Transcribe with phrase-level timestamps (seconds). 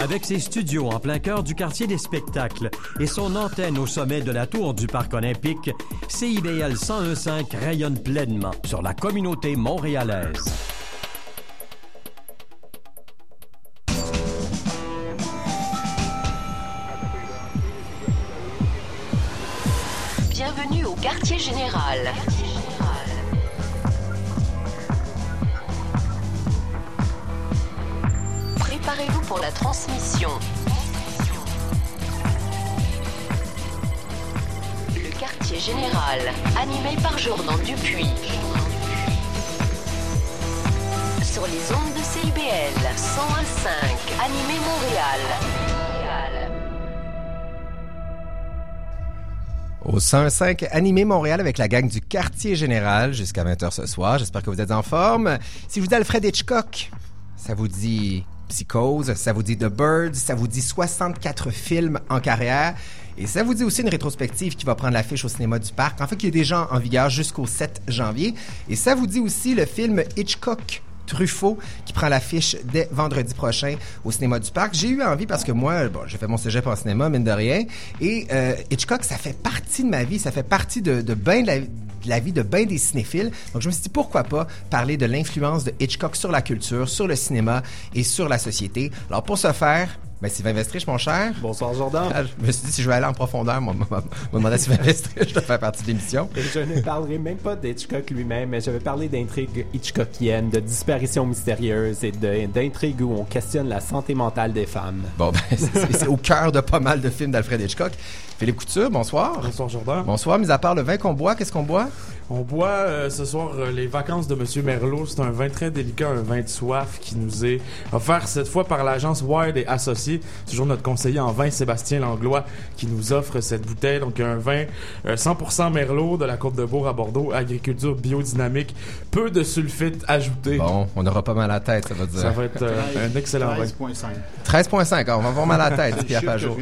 [0.00, 4.22] Avec ses studios en plein cœur du quartier des spectacles et son antenne au sommet
[4.22, 5.70] de la tour du Parc olympique,
[6.08, 7.28] CIBL 1015
[7.60, 10.42] rayonne pleinement sur la communauté montréalaise.
[20.30, 21.98] Bienvenue au quartier général.
[29.30, 30.28] Pour la transmission.
[34.92, 36.18] Le quartier général,
[36.60, 38.08] animé par Jordan Dupuis.
[41.22, 43.70] Sur les ondes de CIBL 101.5,
[44.24, 45.20] animé Montréal.
[49.84, 54.18] Au 105 Animé Montréal avec la gang du Quartier Général jusqu'à 20h ce soir.
[54.18, 55.38] J'espère que vous êtes en forme.
[55.68, 56.90] Si je vous dis Alfred Hitchcock,
[57.36, 62.20] ça vous dit Psychose, ça vous dit The Birds, ça vous dit 64 films en
[62.20, 62.74] carrière.
[63.16, 66.00] Et ça vous dit aussi une rétrospective qui va prendre l'affiche au cinéma du parc.
[66.00, 68.34] En fait, qui est déjà en vigueur jusqu'au 7 janvier.
[68.68, 73.76] Et ça vous dit aussi le film Hitchcock Truffaut qui prend l'affiche dès vendredi prochain
[74.04, 74.74] au cinéma du parc.
[74.74, 77.30] J'ai eu envie parce que moi, bon, j'ai fait mon cégep en cinéma, mine de
[77.30, 77.64] rien,
[78.00, 81.46] et euh, Hitchcock, ça fait partie de ma vie, ça fait partie de, ben de
[81.48, 81.54] la,
[82.04, 83.30] de la vie de bien des cinéphiles.
[83.52, 86.88] Donc, je me suis dit, pourquoi pas parler de l'influence de Hitchcock sur la culture,
[86.88, 87.62] sur le cinéma
[87.94, 88.90] et sur la société.
[89.08, 89.88] Alors, pour ce faire,
[90.20, 91.32] ben, Sylvain Vestrich, mon cher.
[91.40, 92.12] Bonsoir, Jordan.
[92.14, 94.02] Ah, je me suis dit, si je vais aller en profondeur, moi, moi, moi
[94.34, 96.28] demander à Sylvain Vestrich de faire partie de l'émission.
[96.36, 101.24] Je ne parlerai même pas d'Hitchcock lui-même, mais je vais parler d'intrigues hitchcockiennes, de disparitions
[101.24, 105.02] mystérieuses et d'intrigues où on questionne la santé mentale des femmes.
[105.16, 105.56] Bon, ben,
[105.90, 107.92] c'est au cœur de pas mal de films d'Alfred Hitchcock.
[108.40, 109.38] Philippe Couture, bonsoir.
[109.42, 110.02] Bonsoir Jordan.
[110.06, 111.90] Bonsoir, mis à part le vin qu'on boit, qu'est-ce qu'on boit?
[112.30, 115.04] On boit euh, ce soir euh, les vacances de Monsieur Merlot.
[115.04, 117.60] C'est un vin très délicat, un vin de soif qui nous est
[117.92, 120.22] offert cette fois par l'agence Wild et Associés.
[120.48, 122.46] Toujours notre conseiller en vin Sébastien Langlois
[122.78, 124.00] qui nous offre cette bouteille.
[124.00, 124.64] Donc un vin
[125.04, 128.74] euh, 100% Merlot de la Côte de Bourg à Bordeaux, agriculture biodynamique,
[129.10, 130.56] peu de sulfite ajouté.
[130.56, 132.20] Bon, on aura pas mal à la tête, ça va dire.
[132.20, 133.64] Ça va être euh, un excellent vin.
[133.64, 134.06] 13.5.
[134.46, 136.56] 13.5, on va avoir mal à la tête, C'est Pierre Pajot.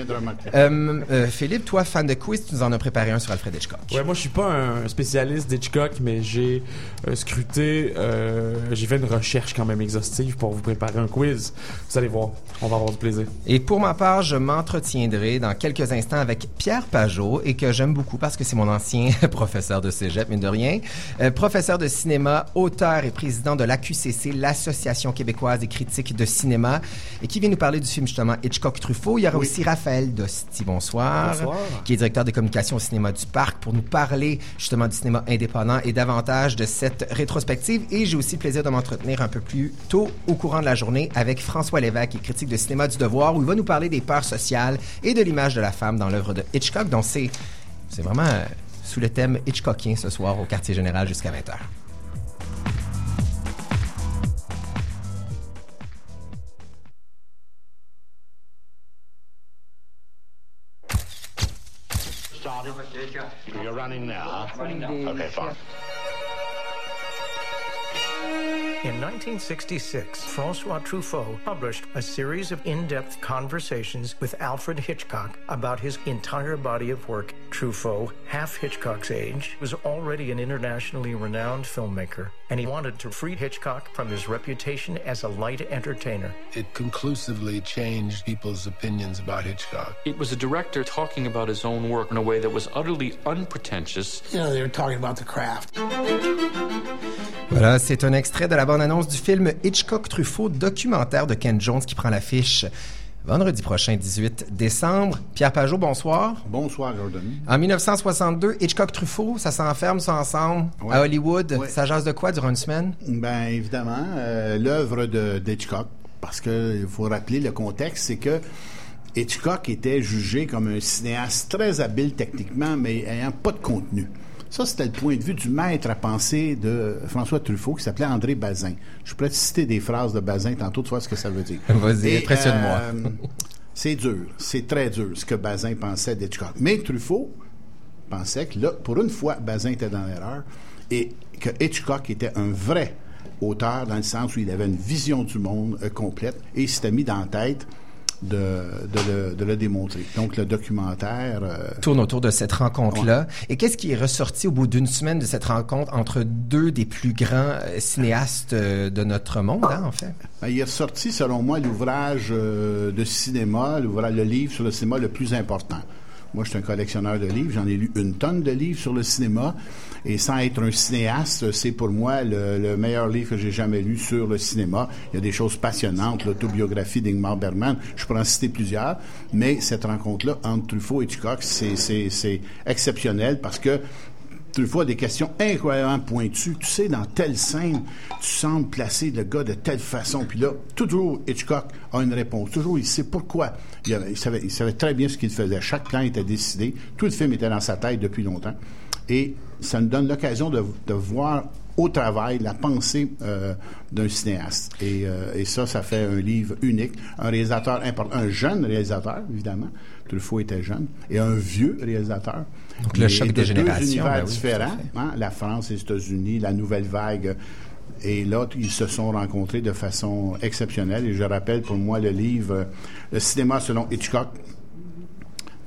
[0.54, 3.54] Euh, euh, Philippe, toi, fan de quiz, tu nous en as préparé un sur Alfred
[3.54, 3.78] Hitchcock.
[3.92, 6.62] Ouais, moi je suis pas un spécialiste d'Hitchcock, mais j'ai
[7.06, 11.52] euh, scruté, euh, j'ai fait une recherche quand même exhaustive pour vous préparer un quiz.
[11.90, 12.30] Vous allez voir,
[12.62, 13.26] on va avoir du plaisir.
[13.46, 17.92] Et pour ma part, je m'entretiendrai dans quelques instants avec Pierre Pajot et que j'aime
[17.92, 20.80] beaucoup parce que c'est mon ancien professeur de cégep, mine de rien.
[21.20, 26.80] Euh, professeur de cinéma, auteur et président de l'AQCC, l'Association québécoise des critiques de cinéma,
[27.22, 29.18] et qui vient nous parler du film justement Hitchcock-Truffaut.
[29.18, 31.57] Il y aura aussi Raphaël Dosti, bonsoir, Bonsoir.
[31.84, 35.24] Qui est directeur des communications au cinéma du Parc pour nous parler justement du cinéma
[35.28, 37.82] indépendant et davantage de cette rétrospective.
[37.90, 40.74] Et j'ai aussi le plaisir de m'entretenir un peu plus tôt au courant de la
[40.74, 43.64] journée avec François Lévesque, qui est critique de cinéma du devoir, où il va nous
[43.64, 46.88] parler des peurs sociales et de l'image de la femme dans l'œuvre de Hitchcock.
[46.88, 47.30] Donc c'est,
[47.98, 48.44] vraiment euh,
[48.84, 51.54] sous le thème Hitchcockien ce soir au quartier général jusqu'à 20h.
[63.62, 64.62] You're running now, huh?
[65.08, 65.54] Okay, fine.
[68.84, 75.80] In 1966, Francois Truffaut published a series of in depth conversations with Alfred Hitchcock about
[75.80, 77.34] his entire body of work.
[77.50, 83.34] Truffaut, half Hitchcock's age, was already an internationally renowned filmmaker, and he wanted to free
[83.34, 86.32] Hitchcock from his reputation as a light entertainer.
[86.54, 89.96] It conclusively changed people's opinions about Hitchcock.
[90.04, 93.18] It was a director talking about his own work in a way that was utterly
[93.26, 94.22] unpretentious.
[94.32, 95.76] You know, they were talking about the craft.
[97.50, 101.94] Voilà, c'est un extrait de la bande-annonce du film Hitchcock-Truffaut, documentaire de Ken Jones qui
[101.94, 102.66] prend l'affiche
[103.24, 105.18] vendredi prochain, 18 décembre.
[105.34, 106.44] Pierre Pajot, bonsoir.
[106.50, 107.22] Bonsoir, Jordan.
[107.48, 110.94] En 1962, Hitchcock-Truffaut, ça s'enferme ça ensemble Ouais.
[110.94, 111.50] à Hollywood.
[111.52, 111.68] Ouais.
[111.68, 112.92] Ça jase de quoi durant une semaine?
[113.06, 115.86] Ben, évidemment, euh, l'œuvre de d'Hitchcock,
[116.20, 118.38] parce que il faut rappeler le contexte, c'est que
[119.16, 124.08] Hitchcock était jugé comme un cinéaste très habile techniquement, mais ayant pas de contenu.
[124.50, 128.06] Ça, c'était le point de vue du maître à penser de François Truffaut, qui s'appelait
[128.06, 128.72] André Bazin.
[129.04, 131.42] Je pourrais te citer des phrases de Bazin tantôt, tu vois ce que ça veut
[131.42, 131.60] dire.
[131.68, 132.80] Vas-y, impressionne-moi.
[132.94, 133.08] euh,
[133.74, 136.54] c'est dur, c'est très dur ce que Bazin pensait d'Hitchcock.
[136.60, 137.30] Mais Truffaut
[138.08, 140.44] pensait que là, pour une fois, Bazin était dans l'erreur
[140.90, 142.96] et que Hitchcock était un vrai
[143.40, 146.68] auteur dans le sens où il avait une vision du monde euh, complète et il
[146.68, 147.66] s'était mis dans la tête
[148.22, 150.04] de, de, le, de le démontrer.
[150.16, 151.40] Donc, le documentaire...
[151.42, 153.26] euh, tourne autour de cette rencontre-là.
[153.48, 156.84] Et qu'est-ce qui est ressorti au bout d'une semaine de cette rencontre entre deux des
[156.84, 160.14] plus grands euh, cinéastes euh, de notre monde, hein, en fait?
[160.42, 164.70] Ben, il est sorti, selon moi, l'ouvrage euh, de cinéma, l'ouvrage, le livre sur le
[164.70, 165.80] cinéma le plus important.
[166.34, 167.52] Moi, je suis un collectionneur de livres.
[167.52, 169.54] J'en ai lu une tonne de livres sur le cinéma.
[170.04, 173.80] Et sans être un cinéaste, c'est pour moi le, le meilleur livre que j'ai jamais
[173.80, 174.88] lu sur le cinéma.
[175.12, 177.76] Il y a des choses passionnantes, l'autobiographie d'Ingmar Bergman.
[177.96, 178.98] Je pourrais en citer plusieurs.
[179.32, 183.80] Mais cette rencontre-là entre Truffaut et Hitchcock, c'est, exceptionnel parce que
[184.52, 186.56] Truffaut a des questions incroyablement pointues.
[186.58, 187.82] Tu sais, dans telle scène,
[188.20, 190.24] tu sembles placer le gars de telle façon.
[190.24, 192.50] Puis là, toujours Hitchcock a une réponse.
[192.50, 193.52] Toujours, il sait pourquoi.
[193.86, 195.60] Il savait, il savait très bien ce qu'il faisait.
[195.60, 196.74] Chaque plan était décidé.
[196.96, 198.54] Tout le film était dans sa tête depuis longtemps.
[199.08, 201.44] Et ça nous donne l'occasion de, de voir
[201.76, 203.54] au travail la pensée euh,
[203.92, 204.72] d'un cinéaste.
[204.80, 206.92] Et, euh, et ça, ça fait un livre unique.
[207.18, 208.16] Un réalisateur important.
[208.16, 209.68] Un jeune réalisateur, évidemment.
[210.08, 210.86] Truffaut était jeune.
[211.08, 212.44] Et un vieux réalisateur.
[212.82, 214.76] Donc, le choc de des générations, Deux univers ben oui, différents.
[214.96, 217.36] hein, la France, les États-Unis, la nouvelle vague.
[218.02, 221.06] Et là, ils se sont rencontrés de façon exceptionnelle.
[221.06, 222.64] Et je rappelle pour moi le livre euh,
[223.12, 224.28] Le cinéma selon Hitchcock.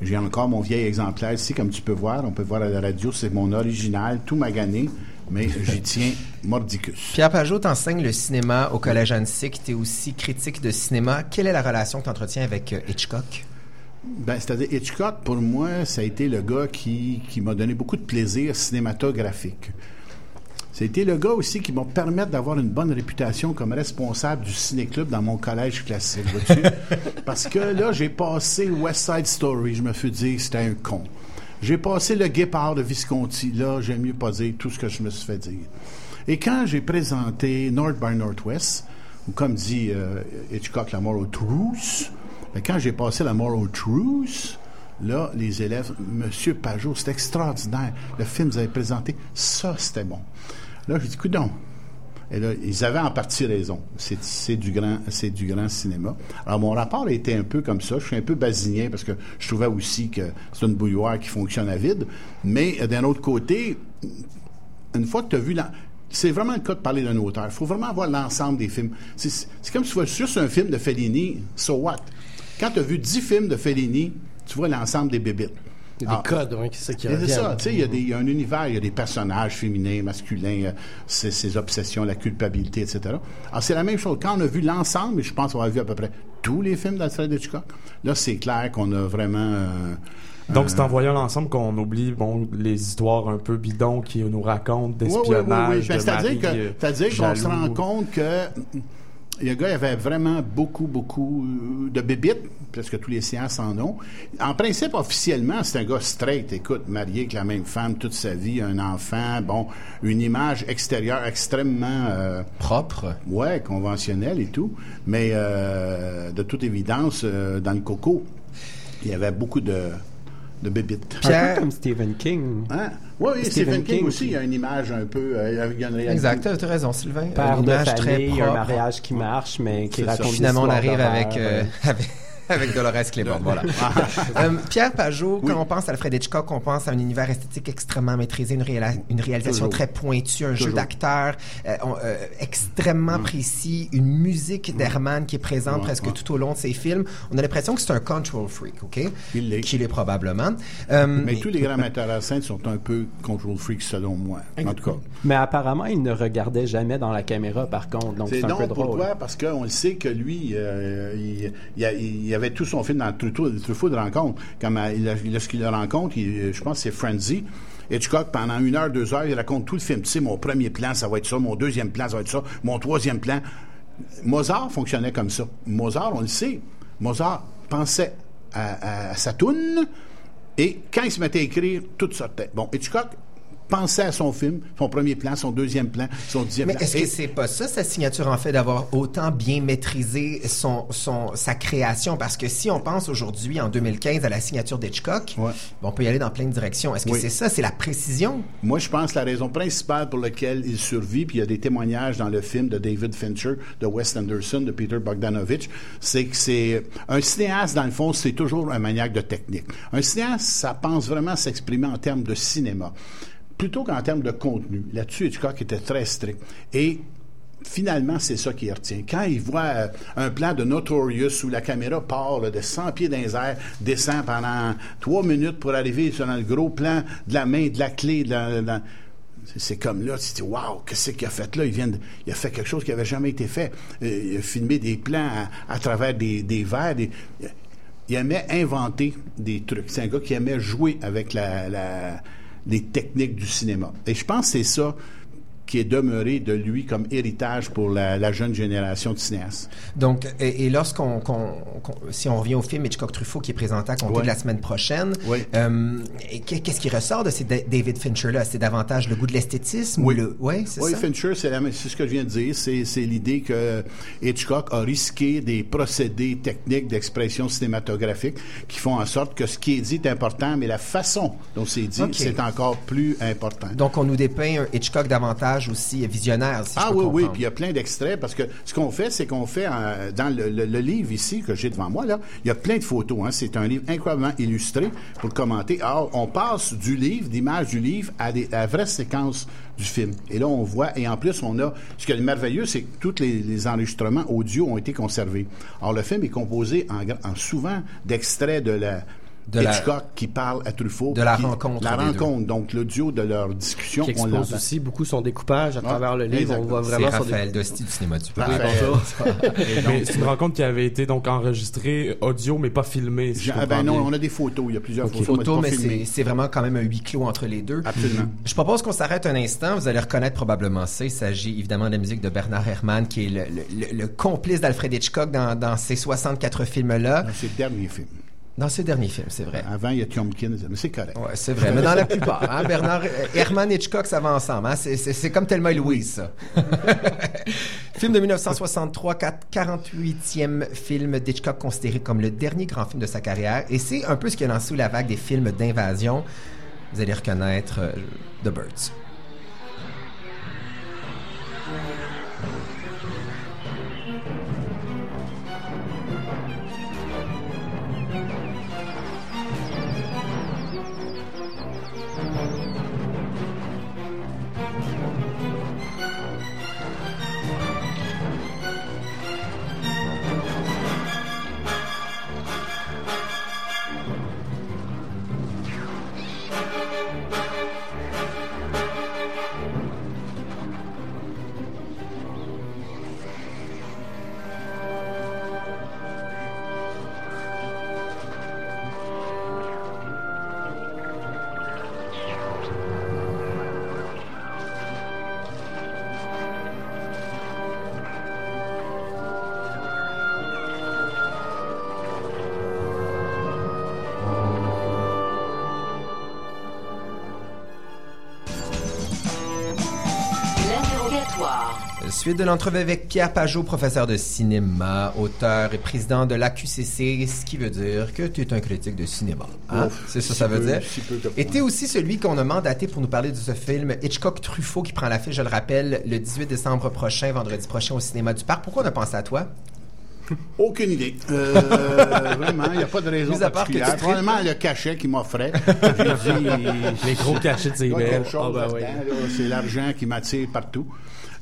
[0.02, 2.26] J'ai encore mon vieil exemplaire ici, comme tu peux voir.
[2.26, 4.90] On peut voir à la radio, c'est mon original, tout magané,
[5.30, 6.12] mais j'y tiens
[6.44, 7.12] mordicus.
[7.14, 9.52] Pierre Pajot, t'enseignes le cinéma au Collège Annecy.
[9.52, 11.24] Tu es aussi critique de cinéma.
[11.24, 13.46] Quelle est la relation que tu entretiens avec euh, Hitchcock?
[14.04, 17.96] Ben, c'est-à-dire, Hitchcock, pour moi, ça a été le gars qui, qui m'a donné beaucoup
[17.98, 19.72] de plaisir cinématographique.
[20.74, 25.10] C'était le gars aussi qui m'a permis d'avoir une bonne réputation comme responsable du ciné-club
[25.10, 26.24] dans mon collège classique.
[27.26, 31.04] Parce que là, j'ai passé West Side Story, je me suis dit c'était un con.
[31.62, 35.04] J'ai passé le Guépard de Visconti, là, j'aime mieux pas dire tout ce que je
[35.04, 35.68] me suis fait dire.
[36.28, 38.86] Et quand j'ai présenté North by Northwest,
[39.28, 40.22] ou comme dit euh,
[40.52, 42.12] Hitchcock, la mort aux Truce,
[42.54, 44.58] ben, quand j'ai passé la mort aux Truce,
[45.04, 47.94] là, les élèves, Monsieur Pajot, c'est extraordinaire.
[48.18, 50.20] Le film que vous avez présenté, ça, c'était bon.
[50.88, 51.50] Là, j'ai dit, coudon.
[52.34, 53.82] Et là, ils avaient en partie raison.
[53.98, 55.00] C'est, du grand,
[55.34, 56.16] du grand cinéma.
[56.46, 58.00] Alors, mon rapport a été un peu comme ça.
[58.00, 60.22] Je suis un peu basinien parce que je trouvais aussi que
[60.54, 62.08] c'est une bouilloire qui fonctionne à vide.
[62.46, 63.78] Mais euh, d'un autre côté,
[64.96, 65.72] une fois que tu as vu la...
[66.10, 67.46] C'est vraiment le cas de parler d'un auteur.
[67.46, 68.92] Il faut vraiment voir l'ensemble des films.
[69.16, 71.98] C'est, c'est comme si tu vois juste un film de Fellini, so what?
[72.60, 74.14] Quand tu as vu dix films de Fellini,
[74.46, 75.54] tu vois l'ensemble des bébites.
[76.02, 76.24] Il y a des Ah.
[76.28, 78.68] codes hein, qui, c'est qui C'est ça, tu sais, il y, a y un univers,
[78.68, 80.72] il y a des personnages féminins, masculins, euh,
[81.08, 83.16] ses, ses obsessions, la culpabilité, etc.
[83.52, 84.18] Alors, c'est la même chose.
[84.22, 86.12] Quand on a vu l'ensemble, et je pense qu'on a vu à peu près
[86.42, 87.64] tous les films d'Alfred Hitchcock,
[88.04, 89.38] là, c'est clair qu'on a vraiment...
[89.54, 89.94] euh,
[90.50, 94.42] Donc, c'est en voyant l'ensemble qu'on oublie bon, les histoires un peu bidons qui nous
[94.42, 96.24] racontent Oui, oui, oui, d'espionnage.
[96.30, 96.40] oui.
[96.42, 98.46] Ben, de C'est-à-dire qu'on se rend compte que
[99.42, 103.78] le gars avait vraiment beaucoup, beaucoup euh, de bébites, parce que tous les séances en
[103.80, 103.98] ont.
[104.40, 108.34] En principe, officiellement, c'est un gars straight, écoute, marié avec la même femme toute sa
[108.34, 109.68] vie, un enfant, bon,
[110.04, 112.06] une image extérieure extrêmement...
[112.10, 113.16] euh, Propre.
[113.28, 114.74] Ouais, conventionnelle et tout.
[115.08, 118.24] Mais euh, de toute évidence, euh, dans le coco,
[119.04, 119.90] il y avait beaucoup de,
[120.62, 121.20] de bébites.
[121.24, 122.66] Un peu comme Stephen King.
[122.70, 122.92] Hein?
[123.20, 125.34] Oui, oui, Stephen, King, aussi, il y a une image un peu.
[125.36, 126.12] euh, il y a une réalité.
[126.14, 127.28] Exact, tu as raison, Sylvain.
[127.36, 128.54] Père Une de image très famille, un propre.
[128.54, 132.10] mariage qui marche, mais qui raconte Finalement, on arrive avec, euh, avec,
[132.56, 133.42] avec Dolores Claiborne.
[133.44, 133.64] Voilà.
[134.38, 135.52] Euh, Pierre Pajot, Oui.
[135.52, 138.62] quand on pense à Alfred Hitchcock, on pense à un univers esthétique extrêmement maîtrisé, une,
[138.64, 139.70] réalisation Toujours.
[139.70, 140.76] très pointue, un jeu Toujours.
[140.76, 141.36] d'acteur
[141.68, 146.12] euh, euh, extrêmement précis, une musique d'Herman qui est présente Ouais, presque ouais.
[146.14, 147.04] tout au long de ses films.
[147.32, 149.00] On a l'impression que c'est un control freak, OK?
[149.36, 149.62] Il l'est.
[149.62, 150.52] Qu'il est probablement.
[150.92, 154.40] Euh, Mais tous les grands metteurs en scène sont un peu control freaks, selon moi.
[154.66, 154.98] En tout cas.
[155.24, 158.14] Mais apparemment, il ne regardait jamais dans la caméra, par contre.
[158.16, 158.86] Donc, c'est un non, peu drôle.
[158.88, 159.16] pourquoi?
[159.16, 162.98] Parce qu'on le sait que lui, euh, il, il, a- il avait tout son film
[162.98, 164.42] dans Truffaut, Truffaut de rencontre.
[164.60, 167.44] Comme euh, lorsqu'il le rencontre, il- je pense que c'est Frenzy.
[167.92, 170.02] Hitchcock, pendant une heure, deux heures, il raconte tout le film.
[170.02, 171.38] Tu sais, mon premier plan, ça va être ça.
[171.40, 172.44] Mon deuxième plan, ça va être ça.
[172.64, 173.42] Mon troisième plan.
[174.24, 175.48] Mozart fonctionnait comme ça.
[175.68, 176.60] Mozart, on le sait.
[177.00, 178.14] Mozart pensait
[178.54, 179.34] à, à- sa
[180.58, 182.50] et quand il se mettait à écrire, tout sortait.
[182.54, 183.08] Bon, Hitchcock
[183.72, 186.84] pensait à son film, son premier plan, son deuxième plan, son dixième Mais plan.
[186.86, 190.86] est-ce Et- que c'est pas ça sa signature en fait d'avoir autant bien maîtrisé son,
[190.92, 192.18] son sa création?
[192.18, 195.52] Parce que si on pense aujourd'hui en 2015 à la signature d'Hitchcock, Ouais.
[195.82, 196.96] on peut y aller dans plein de directions.
[196.96, 197.20] Est-ce que Oui.
[197.22, 198.44] c'est ça, c'est la précision?
[198.62, 201.48] Moi, je pense que la raison principale pour laquelle il survit, puis il y a
[201.48, 205.70] des témoignages dans le film de David Fincher, de Wes Anderson, de Peter Bogdanovich,
[206.02, 209.66] c'est que c'est un cinéaste dans le fond, c'est toujours un maniaque de technique.
[209.94, 212.94] Un cinéaste, ça pense vraiment s'exprimer en termes de cinéma,
[213.62, 214.84] plutôt qu'en termes de contenu.
[214.92, 216.42] Là-dessus, Hitchcock était très strict.
[216.74, 217.00] Et
[217.64, 219.04] finalement, c'est ça qui retient.
[219.08, 223.08] Quand il voit euh, un plan de Notorious où la caméra part de 100 pieds
[223.08, 227.46] dans les airs, descend pendant trois minutes pour arriver sur le gros plan de la
[227.46, 228.82] main, de la clé, de la-
[229.58, 231.66] c'est- comme là, tu te dis, waouh, qu'est-ce qu'il a fait là?
[231.66, 233.72] Il, il a fait quelque chose qui n'avait jamais été fait.
[234.02, 235.30] Euh, il a filmé des plans
[235.70, 236.96] à, travers des, des verres.
[238.10, 239.86] il aimait inventer des trucs.
[239.92, 242.22] C'est un gars qui aimait jouer avec la-
[242.68, 243.92] les techniques du cinéma.
[244.06, 244.96] Et je pense que c'est ça
[245.72, 249.70] qui est demeuré de lui comme héritage pour la, la jeune génération de cinéastes.
[249.96, 253.94] Donc, et, et lorsqu'on, qu'on- qu'on- si on revient au film Hitchcock-Truffaut qui est présenté
[253.94, 254.22] à compter Ouais.
[254.24, 255.14] de la semaine prochaine,
[255.56, 255.98] euh,
[256.46, 258.44] qu'est-ce qui ressort de ces Da- David Fincher-là?
[258.44, 260.04] C'est davantage le goût de l'esthétisme?
[260.04, 260.14] Oui.
[260.16, 260.36] Ou le...
[260.42, 260.98] ouais, c'est Oui, ça?
[260.98, 262.54] Fincher, c'est, ce que je viens de dire.
[262.54, 263.82] C'est, l'idée que
[264.22, 268.36] Hitchcock a risqué des procédés techniques d'expression cinématographique
[268.68, 271.66] qui font en sorte que ce qui est dit est important, mais la façon dont
[271.66, 272.10] c'est dit, Ok.
[272.16, 273.68] c'est encore plus important.
[273.74, 277.30] Donc, on nous dépeint un Hitchcock davantage aussi visionnaire, si Ah je peux oui, oui,
[277.32, 280.12] puis il y a plein d'extraits parce que ce qu'on fait, c'est qu'on fait euh,
[280.12, 282.78] dans le, le- le livre ici que j'ai devant moi là, il y a plein
[282.78, 283.20] de photos.
[283.26, 284.90] Hein, c'est un livre incroyablement illustré
[285.20, 285.82] pour commenter.
[285.82, 289.84] Alors, on passe du livre, d'image du livre à, des, à la vraie séquence du
[289.84, 290.12] film.
[290.30, 292.98] Et là, on voit et en plus, on a ce qui est merveilleux, c'est que
[293.00, 295.48] tous les, les enregistrements audio ont été conservés.
[295.82, 299.04] Alors, le film est composé en, gra- en souvent d'extraits de la
[299.52, 301.14] De la- Hitchcock qui parle à Truffaut.
[301.14, 304.80] De la qui- rencontre La rencontre, donc l'audio de leur discussion, qui on expose aussi
[304.80, 306.56] beaucoup son découpage à Ouais, travers le livre.
[306.58, 307.52] On voit C'est vraiment son Raphaël.
[307.52, 308.26] Dosti du cinéma du
[310.06, 313.34] c'est une rencontre qui avait été donc enregistrée audio, mais pas filmée.
[313.34, 314.02] Si Ah ben non, bien.
[314.02, 314.66] on a des photos.
[314.70, 316.82] Il y a plusieurs Ok, photos, photo, c'est mais c'est c'est vraiment quand même un
[316.82, 317.82] huis clos entre les deux.
[317.86, 318.26] Absolument.
[318.46, 319.76] Je propose qu'on s'arrête un instant.
[319.76, 321.06] Vous allez reconnaître probablement ça.
[321.06, 324.08] Il s'agit évidemment de la musique de Bernard Herrmann, qui est le, le- le- le
[324.08, 327.26] complice d'Alfred Hitchcock dans, dans ces 64 films-là.
[327.34, 328.08] C'est le dernier film.
[328.58, 329.64] Dans ce dernier film, c'est vrai.
[329.72, 331.18] Avant, il y a Tiomkin, mais c'est correct.
[331.18, 332.44] Ouais, c'est vrai, mais dans la plupart.
[332.52, 334.68] Hein, Bernard et Hitchcock, ça va ensemble.
[334.68, 334.76] Hein?
[334.76, 336.32] C'est, c'est- c'est comme Thelma et Louise, ça.
[337.98, 343.22] film de 1963, quat- 48e film d'Hitchcock considéré comme le dernier grand film de sa
[343.22, 343.64] carrière.
[343.70, 346.24] Et c'est un peu ce qui a lancé sous la vague des films d'invasion.
[346.94, 347.92] Vous allez reconnaître euh,
[348.44, 348.92] The Birds.
[412.42, 417.58] De l'entrevue avec Pierre Pajot, professeur de cinéma, auteur et président de l'AQCC, ce qui
[417.58, 419.46] veut dire que tu es un critique de cinéma.
[419.70, 419.90] Hein?
[420.08, 420.82] C'est ça, si ça veut peu- dire.
[420.84, 423.36] si peu de Et tu es aussi celui qu'on a mandaté pour nous parler de
[423.38, 427.94] ce film Hitchcock-Truffaut qui prend l'affiche, je le rappelle, le 18 décembre prochain, vendredi prochain
[427.94, 428.64] au cinéma du Parc.
[428.64, 429.48] Pourquoi on a pensé à toi?
[430.58, 431.16] Aucune idée.
[431.30, 431.54] Euh,
[432.40, 433.98] vraiment, il n'y a pas de raison Mis à part que tu particulière.
[433.98, 435.52] Probablement le cachet qu'il m'offrait.
[437.06, 438.84] Les gros cachets de chose Ah, ben.
[439.38, 440.88] C'est l'argent qui m'attire partout.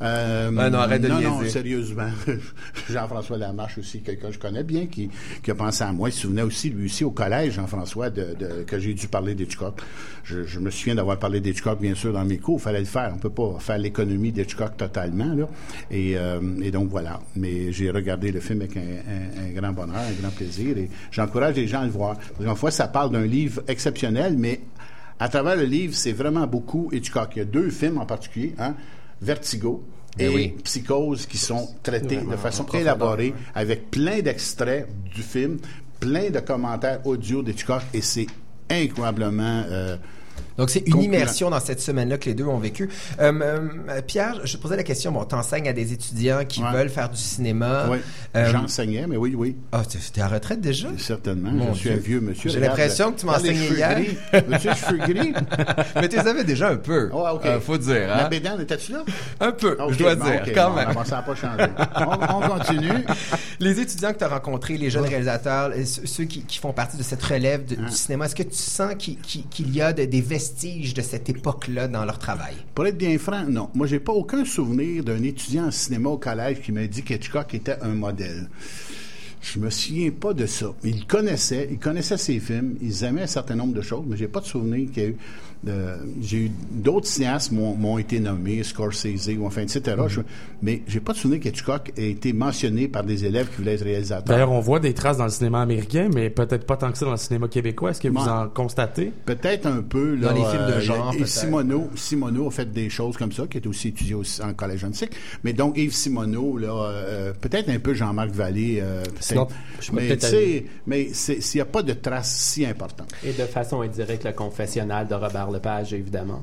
[0.01, 2.07] Euh, Ben non, arrête de Non, sérieusement.
[2.89, 5.09] Jean-François Lamarche aussi, quelqu'un que je connais bien, qui,
[5.43, 6.09] qui a pensé à moi.
[6.09, 9.35] Il se souvenait aussi, lui aussi, au collège, Jean-François, de, de- que j'ai dû parler
[9.35, 9.81] d'Hitchcock.
[10.23, 12.59] Je, je me souviens d'avoir parlé d'Hitchcock, bien sûr, dans mes cours.
[12.59, 13.11] Il fallait le faire.
[13.13, 15.49] On peut pas faire l'économie d'Hitchcock totalement, là.
[15.91, 17.19] Et, euh, et donc, voilà.
[17.35, 20.77] Mais j'ai regardé le film avec un, un- un grand bonheur, un grand plaisir.
[20.77, 22.17] Et j'encourage les gens à le voir.
[22.37, 24.61] Parce fois, ça parle d'un livre exceptionnel, mais
[25.19, 27.31] à travers le livre, c'est vraiment beaucoup Hitchcock.
[27.35, 28.75] Il y a deux films en particulier, hein,
[29.21, 29.83] Vertigo
[30.17, 30.55] et Eh oui.
[30.63, 35.59] Psychose, qui sont traités Vraiment de façon élaborée, avec plein d'extraits du film,
[35.99, 38.27] plein de commentaires audio d'Hitchcock, et c'est
[38.69, 39.63] incroyablement...
[39.69, 39.97] euh,
[40.59, 42.89] Donc, c'est une immersion dans cette semaine-là que les deux ont vécu.
[43.19, 46.71] Euh, euh, Pierre, je te posais la question, bon, t'enseignes à des étudiants qui Ouais.
[46.73, 47.87] veulent faire du cinéma.
[47.89, 47.97] oui,
[48.35, 50.89] Euh, j'enseignais, mais oui, oui, Ah, t'es t'es à retraite déjà?
[50.97, 51.49] certainement.
[51.51, 51.97] Mon je suis Dieu.
[51.97, 52.49] un vieux monsieur.
[52.49, 53.95] J'ai l'impression que tu m'enseignais hier.
[53.95, 54.17] gris.
[54.33, 55.33] Veux-tu les cheveux gris?
[55.95, 57.09] Mais tu les avais déjà un peu.
[57.13, 57.45] Ah, OK.
[57.45, 58.29] Euh, faut dire, La hein?
[58.29, 59.03] bédane, étais-tu là?
[59.39, 60.89] Un peu, OK, je dois bon, dire, OK, quand bon, même.
[61.05, 61.65] ça n'a pas changé.
[61.95, 63.05] On, on continue.
[63.61, 67.03] Les étudiants que tu as rencontrés, les jeunes réalisateurs, ceux qui, qui font partie de
[67.03, 67.85] cette relève de- Hein.
[67.89, 70.48] du cinéma, est-ce que tu sens qu'il y a de- des vestiges
[70.95, 72.55] de cette époque-là dans leur travail?
[72.73, 73.69] Pour être bien franc, non.
[73.73, 77.53] Moi, j'ai pas aucun souvenir d'un étudiant en cinéma au collège qui m'a dit qu'Hitchcock
[77.53, 78.49] était un modèle.
[79.41, 80.73] Je me souviens pas de ça.
[80.83, 84.27] Ils connaissaient, ils connaissaient ses films, ils aimaient un certain nombre de choses, mais j'ai
[84.27, 85.15] pas de souvenir qu'il y a eu.
[85.61, 89.97] de- j'ai eu d'autres cinéastes m'ont m'ont été nommés, Scorsese ou enfin etc.
[90.07, 90.21] Je-
[90.61, 93.83] mais j'ai pas de souvenir qu'Hitchcock ait été mentionné par des élèves qui voulaient être
[93.83, 94.23] réalisateurs.
[94.23, 97.03] D'ailleurs, on voit des traces dans le cinéma américain, mais peut-être pas tant que ça
[97.03, 97.89] dans le cinéma québécois.
[97.91, 99.11] Est-ce que vous en constatez?
[99.25, 100.15] Peut-être un peu.
[100.15, 101.13] Là, Dans les films de euh, genre.
[101.25, 104.85] Simoneau, Simoneau a fait des choses comme ça, qui est aussi étudié aussi en collège
[104.85, 105.11] antique.
[105.43, 108.81] Mais donc, Yves Simoneau, là, euh, peut-être un peu Jean-Marc Vallée.
[109.35, 113.11] Je mais tu sais, s'il n'y a pas de traces si importantes.
[113.23, 116.41] Et de façon indirecte, le confessionnal de Robert Lepage, évidemment.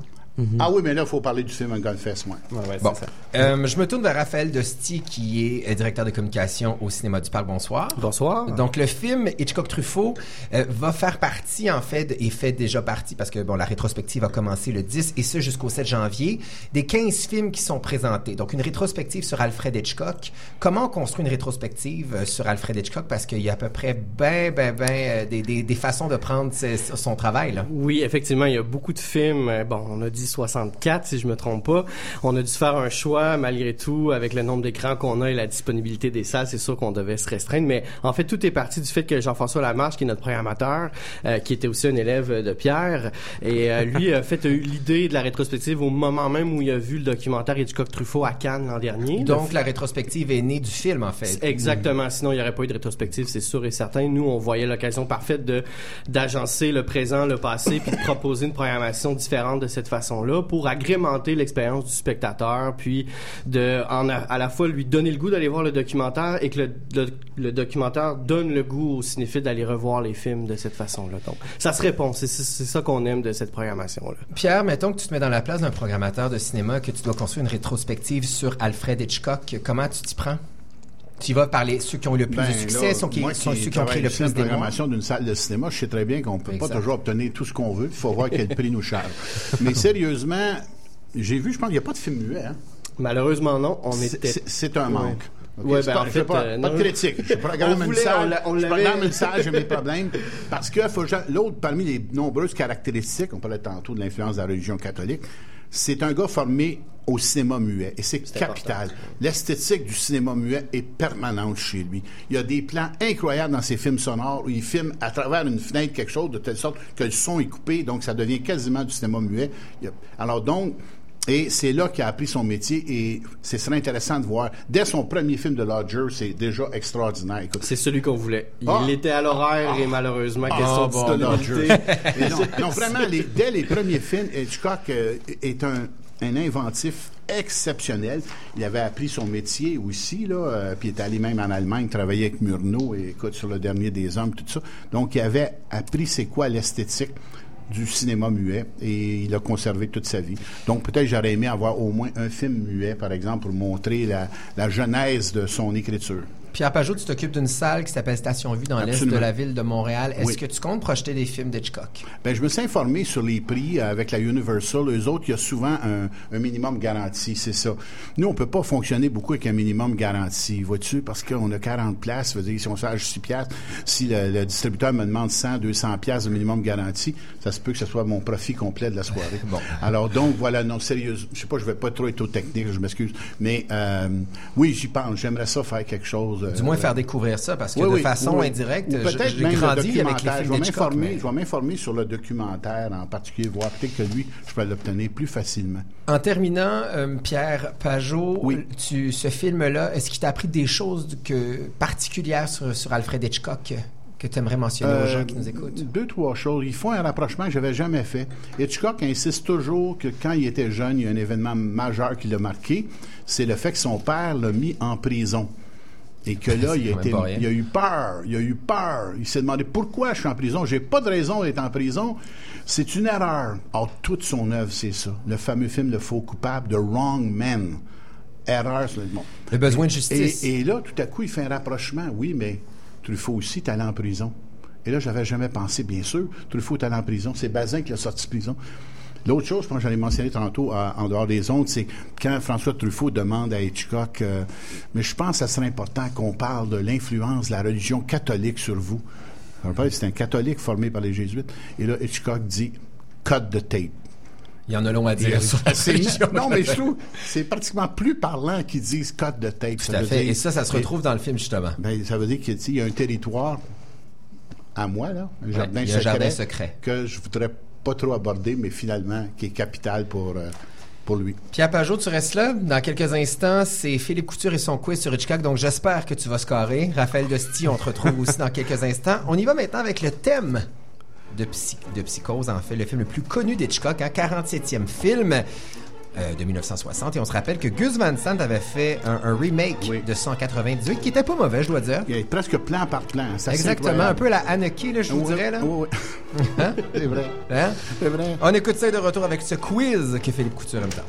[0.59, 2.37] Ah oui, mais là, il faut parler du film Un Gunfest, moi.
[2.51, 2.93] Ouais, ouais, Bon.
[2.93, 3.07] ça.
[3.35, 7.19] Euh, je me tourne vers Raphaël Dosti, qui est euh, directeur de communication au Cinéma
[7.21, 7.47] du Parc.
[7.47, 7.87] Bonsoir.
[7.97, 8.45] Bonsoir.
[8.51, 10.13] Donc, le film Hitchcock-Truffaut
[10.53, 14.23] euh, va faire partie, en fait, et fait déjà partie, parce que, bon, la rétrospective
[14.23, 16.39] a commencé le 10, et ce jusqu'au 7 janvier,
[16.71, 18.35] des 15 films qui sont présentés.
[18.35, 20.31] Donc, une rétrospective sur Alfred Hitchcock.
[20.59, 23.05] Comment on construit une rétrospective euh, sur Alfred Hitchcock?
[23.07, 26.15] Parce qu'il y a à peu près ben, ben, ben, des, des, des façons de
[26.15, 27.65] prendre ses- son travail, là.
[27.71, 29.51] Oui, effectivement, il y a beaucoup de films.
[29.67, 31.85] Bon, on a dit 64, si je me trompe pas.
[32.23, 35.33] On a dû faire un choix, malgré tout, avec le nombre d'écrans qu'on a et
[35.33, 36.47] la disponibilité des salles.
[36.47, 37.67] C'est sûr qu'on devait se restreindre.
[37.67, 40.91] Mais en fait, tout est parti du fait que Jean-François Lamarche, qui est notre programmateur,
[41.25, 44.59] euh, qui était aussi un élève de Pierre, et euh, lui, a fait a eu
[44.59, 48.33] l'idée de la rétrospective au moment même où il a vu le documentaire Hitchcock-Truffaut à
[48.33, 49.23] Cannes l'an dernier.
[49.23, 51.39] Donc, la rétrospective est née du film, en fait.
[51.41, 52.09] Exactement.
[52.09, 54.07] Sinon, il n'y aurait pas eu de rétrospective, c'est sûr et certain.
[54.07, 55.63] Nous, on voyait l'occasion parfaite de
[56.07, 59.87] d'agencer le présent, le passé, puis de proposer une programmation différente de cette
[60.47, 63.07] pour agrémenter l'expérience du spectateur, puis
[63.45, 66.69] de en à la fois lui donner le goût d'aller voir le documentaire et que
[67.37, 71.17] le, documentaire donne le goût aux cinéphiles d'aller revoir les films de cette façon-là.
[71.25, 72.13] Donc, ça se répond.
[72.13, 74.17] C'est ça qu'on aime de cette programmation-là.
[74.35, 77.03] Pierre, mettons que tu te mets dans la place d'un programmateur de cinéma, que tu
[77.03, 79.59] dois construire une rétrospective sur Alfred Hitchcock.
[79.63, 80.37] Comment tu t'y prends?
[81.19, 83.19] Tu vas parler ceux qui ont eu le plus Ben, de succès, là, ceux qui,
[83.21, 84.33] moi sont qui ceux qui ont pris le plus d'émois.
[84.45, 86.67] programmation d'une salle de cinéma, je sais très bien qu'on peut Exact.
[86.69, 87.87] pas toujours obtenir tout ce qu'on veut.
[87.91, 89.09] Il faut voir quel prix nous charge.
[89.61, 90.53] Mais sérieusement,
[91.15, 92.43] j'ai vu, je pense qu'il n'y a pas de film muet.
[92.45, 92.55] Hein?
[92.99, 93.79] Malheureusement, non.
[93.83, 94.33] On C'est- était...
[94.45, 95.23] C'est un manque.
[95.57, 97.15] Ouais, C'est ben, pas, en je fait, fais pas, euh, pas de critique.
[97.27, 98.15] Je programme On une salle.
[98.19, 100.11] on l'a- on je programme une salle, j'ai mes problèmes.
[100.51, 100.81] Parce que
[101.33, 105.21] l'autre, parmi les nombreuses caractéristiques, on parlait tantôt de l'influence de la religion catholique,
[105.71, 107.93] c'est un gars formé au cinéma muet.
[107.97, 108.89] Et c'est capital.
[109.21, 112.03] L'esthétique du cinéma muet est permanente chez lui.
[112.29, 115.47] Il y a des plans incroyables dans ses films sonores où il filme à travers
[115.47, 118.41] une fenêtre quelque chose de telle sorte que le son est coupé, donc ça devient
[118.41, 119.49] quasiment du cinéma muet.
[120.19, 120.75] Alors donc,
[121.29, 124.49] et c'est là qu'il a appris son métier et ce serait intéressant de voir.
[124.69, 127.47] Dès son premier film de Lodger, c'est déjà extraordinaire.
[127.61, 128.51] C'est celui qu'on voulait.
[128.61, 128.85] Il Ah!
[128.89, 130.91] était à l'horaire et malheureusement, question Ah, de
[131.23, 131.67] bon, disponibilité.
[131.67, 132.29] Lodger.
[132.29, 135.87] Non, non, vraiment, les- dès les premiers films, Hitchcock euh, est un,
[136.21, 138.21] un inventif exceptionnel.
[138.55, 141.89] Il avait appris son métier aussi, là, euh, puis il est allé même en Allemagne
[141.89, 144.61] travailler avec Murnau et écoute sur le dernier des hommes, tout ça.
[144.91, 147.11] Donc, il avait appris c'est quoi l'esthétique
[147.71, 150.35] du cinéma muet et il a conservé toute sa vie.
[150.65, 154.29] Donc peut-être j'aurais aimé avoir au moins un film muet, par exemple, pour montrer la,
[154.55, 156.23] la genèse de son écriture.
[156.57, 159.53] Pierre Pajot, tu t'occupes d'une salle qui s'appelle Station Vue dans l'est de la ville
[159.53, 160.15] de Montréal.
[160.17, 160.35] Est-ce Oui.
[160.37, 162.03] que tu comptes projeter des films d'Hitchcock?
[162.23, 164.89] Ben, je me suis informé sur les prix euh, avec la Universal.
[164.89, 167.75] Eux autres, il y a souvent un, un minimum garanti, c'est ça.
[168.17, 171.99] Nous, on peut pas fonctionner beaucoup avec un minimum garanti, vois-tu, parce qu'on a 40
[171.99, 172.33] places.
[172.33, 175.59] Ça veut dire, si on charge 6 piastres, si le, le distributeur me demande 100,
[175.59, 178.95] 200 piastres de minimum garanti, ça se peut que ce soit mon profit complet de
[178.95, 179.21] la soirée.
[179.47, 179.59] Bon.
[179.83, 181.27] Alors, donc, voilà, non, sérieuse.
[181.33, 183.11] Je sais pas, je vais pas trop être au technique, je m'excuse.
[183.39, 184.09] Mais, euh,
[184.55, 185.19] oui, j'y pense.
[185.19, 186.46] J'aimerais ça faire quelque chose.
[186.47, 188.47] Euh, Du moins faire découvrir ça, parce que oui, de façon oui.
[188.47, 191.31] indirecte, je- j'ai même le grandi avec les films Je vais m'informer, mais- je vais
[191.31, 195.81] m'informer sur le documentaire en particulier, voir peut-être que lui, je peux l'obtenir plus facilement.
[196.07, 198.59] En terminant, euh, Pierre Pajot, Oui.
[198.77, 203.73] tu, ce film-là, est-ce qu'il t'a appris des choses que, particulières sur, sur Alfred Hitchcock
[204.19, 205.83] que tu aimerais mentionner aux Euh, gens qui nous écoutent?
[205.91, 206.63] Deux, trois choses.
[206.65, 208.27] Ils font un rapprochement que j'avais jamais fait.
[208.57, 212.27] Hitchcock insiste toujours que quand il était jeune, il y a un événement majeur qui
[212.27, 212.87] l'a marqué.
[213.27, 215.47] C'est le fait que son père l'a mis en prison.
[216.27, 217.09] Et que là, il a, été,
[217.39, 218.21] il a eu peur.
[218.25, 219.13] Il a eu peur.
[219.17, 220.65] Il s'est demandé pourquoi je suis en prison.
[220.65, 222.15] J'ai pas de raison d'être en prison.
[222.65, 223.57] C'est une erreur.
[223.73, 225.15] Or, toute son œuvre, c'est ça.
[225.25, 227.77] Le fameux film Le faux coupable, The Wrong Man.
[228.45, 228.89] Erreur.
[228.89, 229.23] c'est- bon.
[229.51, 230.43] Le besoin de justice.
[230.43, 232.07] Et, et là, tout à coup, il fait un rapprochement.
[232.13, 232.61] Oui, mais
[233.03, 234.33] Truffaut aussi est allé en prison.
[234.85, 237.33] Et là, j'avais jamais pensé, bien sûr, Truffaut est allé en prison.
[237.35, 238.55] C'est Bazin qui l'a sorti de prison.
[239.27, 241.85] L'autre chose, je pense que j'allais mentionner tantôt à- en dehors des ondes, c'est
[242.21, 244.43] quand François Truffaut demande à Hitchcock, euh,
[244.95, 248.57] mais je pense que ça serait important qu'on parle de l'influence de la religion catholique
[248.57, 249.01] sur vous.
[249.89, 251.51] C'est un catholique formé par les jésuites.
[251.77, 252.71] Et là, Hitchcock dit,
[253.25, 253.91] cut the tape.
[254.69, 255.73] Il y en a long à dire sur la
[256.33, 259.77] non, mais je trouve c'est pratiquement plus parlant qu'ils disent cut the tape.
[259.77, 260.27] Tout à fait.
[260.27, 261.71] Et ça, ça se retrouve dans le film, justement.
[261.79, 263.59] Ben, ça veut dire qu'il y a un territoire
[264.75, 266.77] à moi, là, un jardin, secret, jardin secret.
[266.81, 267.49] que je voudrais
[267.87, 270.49] pas trop aborder, mais finalement, qui est capital pour, euh,
[271.05, 271.35] pour lui.
[271.51, 272.51] Pierre Pajot, tu restes là.
[272.51, 275.41] Dans quelques instants, c'est Philippe Couture et son quiz sur Hitchcock.
[275.41, 276.91] Donc, j'espère que tu vas scorer.
[276.93, 279.19] Raphaël Dosti, on te retrouve aussi dans quelques instants.
[279.29, 280.63] On y va maintenant avec le thème
[281.37, 285.43] de Psychose, en fait, le film le plus connu d'Hitchcock, hein, 47e film
[286.17, 287.15] euh, de 1960.
[287.15, 290.99] Et on se rappelle que Gus Van Sant avait fait un, un remake de 198
[290.99, 292.03] qui était pas mauvais, je dois dire.
[292.07, 293.25] Il y presque plan par plan.
[293.51, 295.51] Exactement, un peu la Anarchy, là, je vous Oui, dirais.
[295.51, 295.59] Là.
[295.63, 295.87] oui.
[296.59, 296.73] Hein?
[296.93, 297.25] C'est vrai.
[297.51, 297.69] Hein?
[297.99, 298.37] C'est vrai.
[298.41, 301.03] On écoute ça de retour avec ce quiz que Philippe Couture aime tant.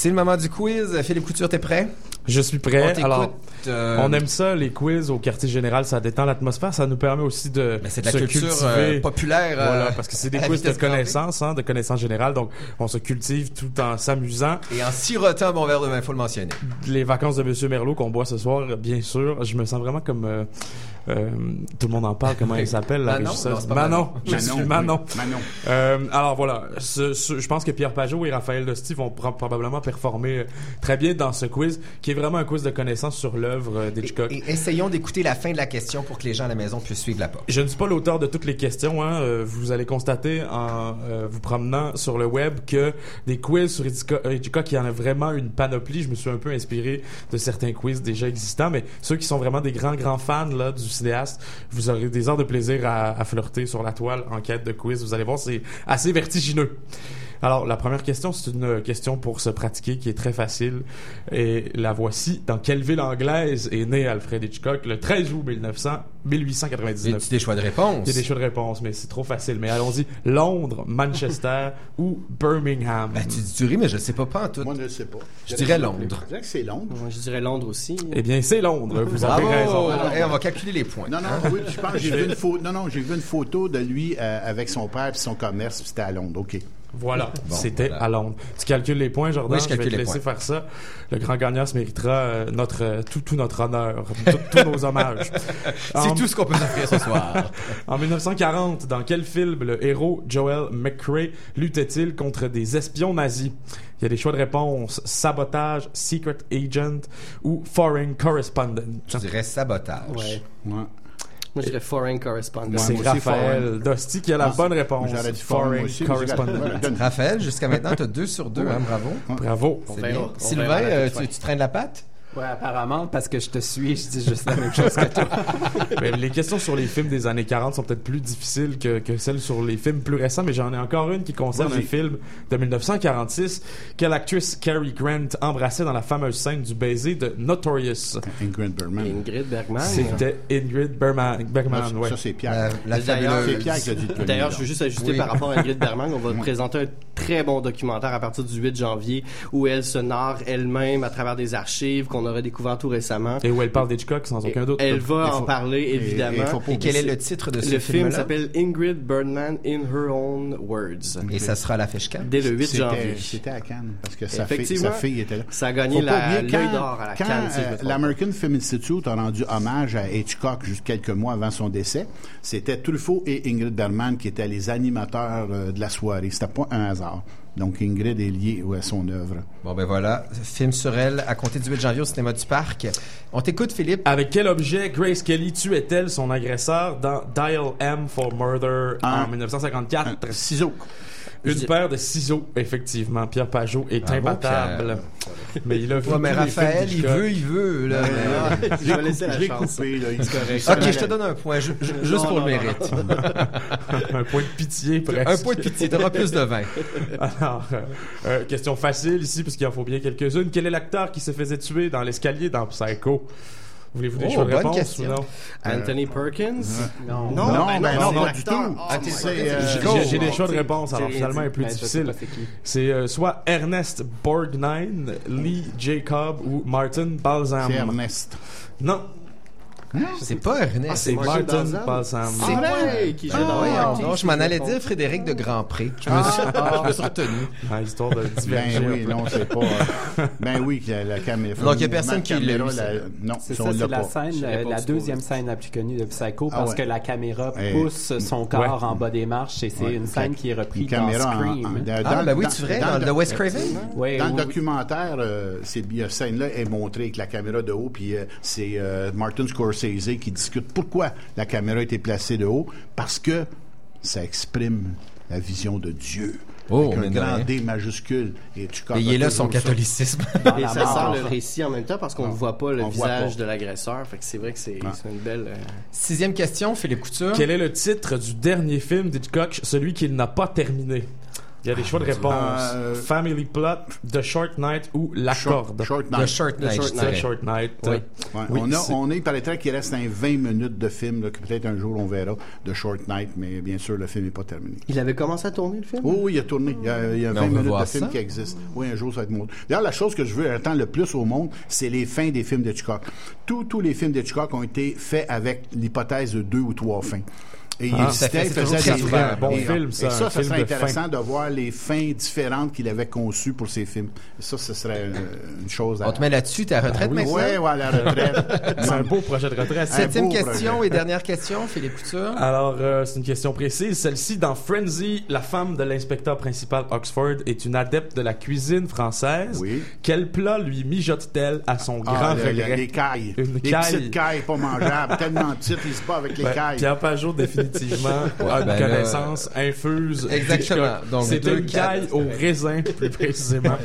[0.00, 0.96] C'est le moment du quiz.
[1.02, 1.88] Philippe Couture, t'es prêt?
[2.28, 2.94] Je suis prêt.
[3.00, 3.32] On Alors,
[3.66, 7.24] euh, on aime ça, les quiz au quartier général, ça détend l'atmosphère, ça nous permet
[7.24, 8.68] aussi de Ben, c'est de la se culture, cultiver.
[8.68, 12.32] euh, populaire, euh, Voilà, parce que c'est des quiz de connaissances, hein, de connaissances générales,
[12.32, 14.60] donc on se cultive tout en s'amusant.
[14.72, 16.50] Et en sirotant mon verre de vin, faut le mentionner.
[16.86, 20.00] Les vacances de Monsieur Merlot qu'on boit ce soir, bien sûr, je me sens vraiment
[20.00, 20.44] comme euh,
[21.08, 21.30] euh,
[21.78, 22.36] tout le monde en parle.
[22.38, 23.30] Comment elle s'appelle la Manon?
[23.30, 23.68] régisseuse?
[23.68, 23.88] Non, Manon.
[23.98, 24.10] Manon.
[24.24, 24.68] Je Manon, suis oui.
[24.68, 25.00] Manon.
[25.68, 29.32] Euh, alors voilà, ce- ce- je pense que Pierre Pajot et Raphaël Dosti vont pro-
[29.32, 30.44] probablement performer euh,
[30.80, 33.90] très bien dans ce quiz, qui est vraiment un quiz de connaissances sur l'œuvre euh,
[33.90, 34.30] d'Hitchcock.
[34.32, 36.80] Et essayons d'écouter la fin de la question pour que les gens à la maison
[36.80, 37.44] puissent suivre la porte.
[37.48, 39.02] Je ne suis pas l'auteur de toutes les questions.
[39.02, 39.20] Hein.
[39.20, 42.92] Euh, vous allez constater en euh, vous promenant sur le web que
[43.26, 46.02] des quiz sur Hitchcock, il y en a vraiment une panoplie.
[46.02, 49.38] Je me suis un peu inspiré de certains quiz déjà existants, mais ceux qui sont
[49.38, 50.82] vraiment des grands, grands fans là, du
[51.70, 54.72] vous aurez des heures de plaisir à, à flirter sur la toile en quête de
[54.72, 55.02] quiz.
[55.02, 56.76] Vous allez voir, c'est assez vertigineux.
[57.42, 60.82] Alors, la première question, c'est une question pour se pratiquer qui est très facile.
[61.32, 62.42] Et la voici.
[62.46, 65.90] Dans quelle ville anglaise est né Alfred Hitchcock le 13 août 1900,
[66.24, 67.16] 1899?
[67.16, 68.02] As-tu des choix de réponse?
[68.06, 69.58] Il y a des choix de réponse, mais c'est trop facile.
[69.60, 70.06] Mais allons-y.
[70.24, 73.10] Londres, Manchester ou Birmingham?
[73.14, 74.64] Ben, tu dis tu ris, mais je le sais pas, pas en tout.
[74.64, 75.18] Moi, je ne sais pas.
[75.46, 76.20] Je dirais Londres.
[76.22, 76.94] Je dirais que c'est Londres.
[77.00, 77.96] Moi, je dirais Londres aussi.
[78.12, 79.02] Eh bien, c'est Londres.
[79.04, 79.48] Vous avez Bravo!
[79.48, 80.26] raison.
[80.26, 81.08] On va calculer les points.
[81.08, 82.62] Non, non, oui, je pense que j'ai vu une photo.
[82.62, 85.80] Non, non, j'ai vu une photo de lui euh, avec son père et son commerce,
[85.80, 86.40] puis c'était à Londres.
[86.40, 86.58] OK.
[87.00, 88.02] Voilà, Bon, c'était voilà.
[88.04, 88.34] à Londres.
[88.58, 89.56] Tu calcules les points, Jordan?
[89.58, 90.32] Oui, je calcule vais te laisser points.
[90.34, 90.66] faire ça.
[91.10, 94.04] Le grand gagnant se méritera euh, notre, euh, tout, tout notre honneur,
[94.50, 95.30] tous nos hommages.
[95.94, 97.50] C'est En- tout ce qu'on peut offrir ce soir.
[97.86, 103.52] En 1940, dans quel film le héros Joel McCrae luttait-il contre des espions nazis?
[104.00, 105.00] Il y a des choix de réponse.
[105.04, 107.00] Sabotage, Secret Agent
[107.42, 108.84] ou Foreign Correspondent.
[109.08, 110.08] Je dirais sabotage.
[110.16, 110.42] Ouais.
[110.66, 110.82] Ouais.
[111.58, 112.78] Moi, je dirais foreign correspondent.
[112.78, 113.80] C'est Raphaël.
[113.80, 115.10] Dosti qui a la bonne réponse.
[115.12, 116.60] J'aurais dit foreign, Correspondent.
[116.98, 119.10] Raphaël, jusqu'à maintenant, tu as deux sur deux, hein, bravo.
[119.28, 119.82] Bravo.
[120.38, 122.04] Sylvain, euh, tu traînes la patte?
[122.36, 125.28] Ouais, apparemment, parce que je te suis, je dis juste la même chose que toi.
[126.00, 129.16] Mais les questions sur les films des années 40 sont peut-être plus difficiles que, que
[129.16, 131.82] celles sur les films plus récents, mais j'en ai encore une qui concerne un Vas-y.
[131.86, 132.18] film
[132.50, 133.62] de 1946
[133.96, 138.18] que l'actrice Cary Grant embrassait dans la fameuse scène du baiser de Notorious.
[138.42, 139.06] Ingrid Bergman.
[139.06, 139.82] Ingrid Bergman.
[139.82, 141.42] C'était Ingrid Bergman.
[141.44, 142.08] Bergman, Ça, ouais.
[142.10, 142.70] ça, c'est Pierre.
[142.86, 143.42] La, la D'ailleurs,
[144.26, 145.16] D'ailleurs, je veux juste ajuster Oui.
[145.16, 146.12] par rapport à Ingrid Bergman.
[146.12, 149.98] On va présenter un très bon documentaire à partir du 8 janvier où elle se
[149.98, 153.38] narre elle-même à travers des archives qu'on aurait découvert tout récemment.
[153.42, 154.80] Et où elle parle d'Hitchcock sans aucun doute.
[154.80, 156.44] Elle va faut- en parler, évidemment.
[156.68, 158.16] et quel est le titre de ce Le film film-là?
[158.16, 161.18] s'appelle Ingrid Bergman in Her Own Words.
[161.30, 162.20] Et ça sera à l'affiche quand?
[162.28, 163.14] Dès le 8 C'était- janvier.
[163.18, 164.88] C'était à Cannes, parce que sa fille, Effectivement.
[164.90, 165.44] sa fille était là.
[165.50, 167.76] Ça a gagné la- l'œil d'or à la quand, Cannes, si euh.
[167.82, 172.06] L'American Film Institute a rendu hommage à Hitchcock juste quelques mois avant son décès.
[172.42, 176.30] C'était Truffaut et Ingrid Bergman qui étaient les animateurs euh, de la soirée.
[176.30, 177.22] C'était pas un hasard.
[177.58, 179.36] Donc Ingrid est liée à son œuvre.
[179.64, 180.24] Bon, ben voilà.
[180.42, 182.86] Film sur elle à compter du 8 janvier au cinéma du Parc.
[183.32, 184.02] On t'écoute, Philippe.
[184.04, 189.28] Avec quel objet Grace Kelly tuait-elle son agresseur dans Dial M for Murder Un- en
[189.28, 190.08] 1954?
[190.28, 190.72] Un ciseau.
[191.44, 193.26] Une Je- paire de ciseaux, effectivement.
[193.26, 194.98] Pierre Pajot est Bravo, imbattable.
[195.66, 198.02] Mais il a vu Ouais, mais Raphaël, films il veut, il veut, là.
[198.60, 200.08] mais- je vais laisser la coupé, là.
[200.12, 200.20] il-
[200.72, 202.90] Ok, je te donne un point, ju- ju- juste pour le mérite.
[204.14, 205.28] un point de pitié, presque.
[205.28, 206.62] Un point de pitié, t'auras plus de vin.
[207.20, 207.80] Alors, euh,
[208.26, 210.50] euh, question facile ici, puisqu'il en faut bien quelques-unes.
[210.52, 213.26] Quel est l'acteur qui se faisait tuer dans l'escalier dans Psycho?
[213.94, 215.08] Voulez-vous des Oh, choix de bonne réponse question.
[215.08, 215.24] non?
[215.64, 216.60] Anthony Perkins?
[217.06, 217.30] Non.
[217.30, 218.52] Non, ben ben non, non, pas du tout.
[218.54, 222.14] Ah, euh, J'ai- des choix de réponse, alors finalement, est plus sais difficile.
[222.62, 227.70] c'est euh, soit Ernest Borgnine, Lee Jacob ou Martin Balsam.
[227.70, 228.36] c'est Ernest.
[228.80, 229.00] Non,
[230.20, 230.96] C'est pas Ernest.
[230.96, 231.64] c'est Martin.
[231.64, 233.14] C'est vrai!
[233.16, 235.90] Qui joue Ah, dans voyons Ok, donc, je m'en allais dire Frédéric de Grandpré.
[236.00, 237.26] Je me suis, je me suis retenu.
[237.70, 239.10] Ah, histoire de diverger Ben un oui, peu.
[239.10, 239.60] non, c'est pas.
[239.60, 241.62] euh, ben oui, la, la caméra.
[241.62, 242.84] Donc, il y a personne qui l'a ça.
[243.22, 246.48] Non, C'est ça, c'est l'a scène, euh, la deuxième scène la plus connue de Psycho
[246.52, 246.76] Ah parce ouais.
[246.76, 248.88] que la caméra pousse son corps ouais.
[248.88, 249.94] en bas des marches et c'est Ouais.
[249.94, 251.84] une scène qui est reprise Une dans Scream.
[252.04, 253.62] Ah, ben oui, tu vrai, dans dans le- le Wes Craven.
[253.96, 258.16] Ouais, Dans le documentaire, euh, cette scène-là est montrée avec la caméra de haut, puis
[258.16, 259.77] euh, c'est euh, Martin Scorsese
[260.18, 263.46] qui discute pourquoi la caméra a été placée de haut, parce que
[264.02, 264.94] ça exprime
[265.30, 266.38] la vision de Dieu.
[266.70, 267.44] Oh, avec un grand.
[267.46, 268.34] D majuscule.
[268.54, 270.20] Et tu Et il est là son catholicisme.
[270.58, 272.34] Et ça sert le récit en même temps parce qu'on ne Non.
[272.34, 273.40] voit pas le On visage pas.
[273.40, 274.06] de l'agresseur.
[274.06, 275.44] Fait que c'est vrai que c'est c'est une belle.
[275.48, 275.54] euh,
[275.92, 277.32] Sixième question, Philippe Couture.
[277.34, 281.04] Quel est le titre du dernier film d'Hitchcock, celui qu'il n'a pas terminé?
[281.64, 282.60] Il y a des choix de réponse.
[282.74, 283.78] Euh, Family Plot,
[284.10, 285.82] The Short Night ou La Short, Corde.
[285.84, 286.26] Short The Night.
[286.28, 287.10] Short The Night, Short je Night.
[287.10, 287.16] The.
[287.16, 287.70] Short Night.
[287.84, 287.90] Oui.
[287.90, 288.00] Ouais,
[288.50, 291.22] Oui, on, a, c'est- on est, il paraîtrait qu'il reste un 20 minutes de film,
[291.22, 294.26] là, que peut-être un jour on verra, de Short Night, mais bien sûr, le film
[294.26, 294.76] n'est pas terminé.
[294.88, 296.02] Il avait commencé à tourner le film?
[296.04, 296.76] Oh oui, il a tourné.
[296.80, 298.10] Il y a, il y a Mais 20 on veut minutes de film ça.
[298.10, 298.58] qui existe.
[298.74, 299.56] Oui, un jour, ça va être montré.
[299.68, 302.44] D'ailleurs, la chose que je veux attendre le plus au monde, c'est les fins des
[302.44, 303.02] films d'Hitchcock.
[303.46, 307.20] Tous, tous les films d'Hitchcock ont été faits avec l'hypothèse de deux ou trois fins.
[307.80, 310.26] Et il Ah, ça fait- il faisait des un bon Et, film, et ça, ça,
[310.26, 313.86] un ça film serait intéressant de voir les fins différentes qu'il avait conçues pour ses
[313.86, 314.08] films.
[314.38, 315.12] Et ça, ce serait euh,
[315.62, 316.08] une chose à...
[316.08, 317.34] On te met là-dessus, ta retraite maintenant?
[317.34, 318.76] Oui, ouais, la retraite.
[318.82, 319.88] C'est un beau projet de retraite.
[319.88, 320.86] Septième question projet.
[320.88, 322.32] et dernière question, Philippe Couture.
[322.36, 323.96] Alors, euh, c'est une question précise.
[323.98, 328.88] Celle-ci, dans Frenzy, la femme de l'inspecteur principal Oxford est une adepte de la cuisine
[328.88, 329.58] française.
[329.60, 329.82] Oui.
[330.02, 332.76] Quel plat lui mijote-t-elle à son Ah, grand le- le- regret?
[332.76, 333.34] les cailles.
[333.38, 333.92] Une les caille.
[333.92, 336.76] petites cailles pas mangeables, tellement petites, ils se battent avec les Ben, cailles.
[336.78, 337.32] Pierre Pajot,
[337.68, 338.10] définitivement,
[338.48, 340.28] a une ben là, connaissance infuse.
[340.30, 340.96] Exactement.
[341.10, 343.76] Donc, deux, une caille au raisin, plus précisément.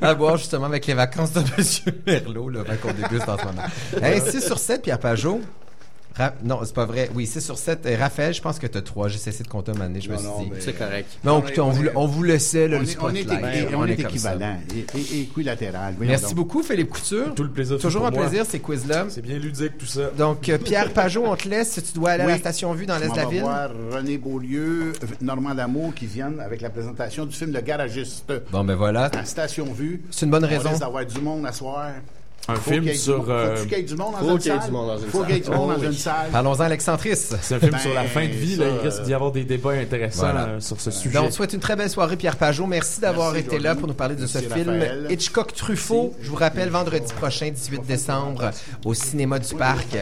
[0.00, 3.44] À boire justement avec les vacances de Monsieur Merlot, le vin qu'on déguste en ce
[3.44, 3.62] moment.
[4.02, 5.40] Hey, 6 sur 7, Pierre Pajot.
[6.14, 7.10] Ra- non, c'est pas vrai.
[7.14, 7.86] Oui, 6 sur 7.
[7.86, 9.08] Et Raphaël, je pense que t'as 3.
[9.08, 10.50] J'ai cessé de compter un moment donné, je me Non, suis non, dit.
[10.54, 11.08] mais- C'est correct.
[11.24, 13.22] Mais on, On on, vous, on on vous laissait là, On le est, on est,
[13.22, 13.68] spotlight.
[13.76, 15.94] on est équivalent et, et- et équilatéral.
[15.96, 16.34] Voyons Merci donc.
[16.34, 17.34] beaucoup, Philippe Couture.
[17.34, 17.76] Tout le plaisir.
[17.76, 18.26] fut Toujours un moi.
[18.26, 19.06] plaisir, ces quiz-là.
[19.08, 20.10] C'est bien ludique, tout ça.
[20.16, 21.80] Donc, euh, Pierre Pajot, on te laisse.
[21.84, 23.40] Tu dois aller à la station vue dans l'Est de la ville.
[23.40, 28.64] voir René Beaulieu, Normand Damour qui viennent avec la présentation du film Le Garagiste Bon,
[28.64, 29.10] ben voilà.
[29.18, 30.02] à Station Vue.
[30.10, 30.68] C'est une bonne On raison.
[30.68, 31.88] risque d'avoir du monde à soir.
[32.48, 33.24] Un Faut film sur.
[33.30, 34.66] euh, qu'il y ait du monde dans faut une qu'il y ait salle?
[34.66, 35.54] du monde dans une Faut qu'il y ait du salle.
[35.56, 35.86] monde Oh, dans oui.
[35.86, 36.30] une salle.
[36.32, 37.34] Parlons-en à l'excentrice.
[37.40, 38.56] C'est un film Ben, sur la fin de vie.
[38.56, 38.70] ça, là.
[38.82, 40.44] Il risque d'y avoir des débats intéressants Voilà.
[40.46, 41.14] euh, sur ce sujet.
[41.14, 42.66] Donc, on te souhaite une très belle soirée, Pierre Pajot.
[42.66, 44.84] Merci d'avoir été là pour nous parler de ce film.
[45.08, 46.14] Hitchcock Truffaut.
[46.20, 48.50] Je vous rappelle, vendredi prochain, 18 décembre,
[48.84, 49.96] au cinéma du Parc.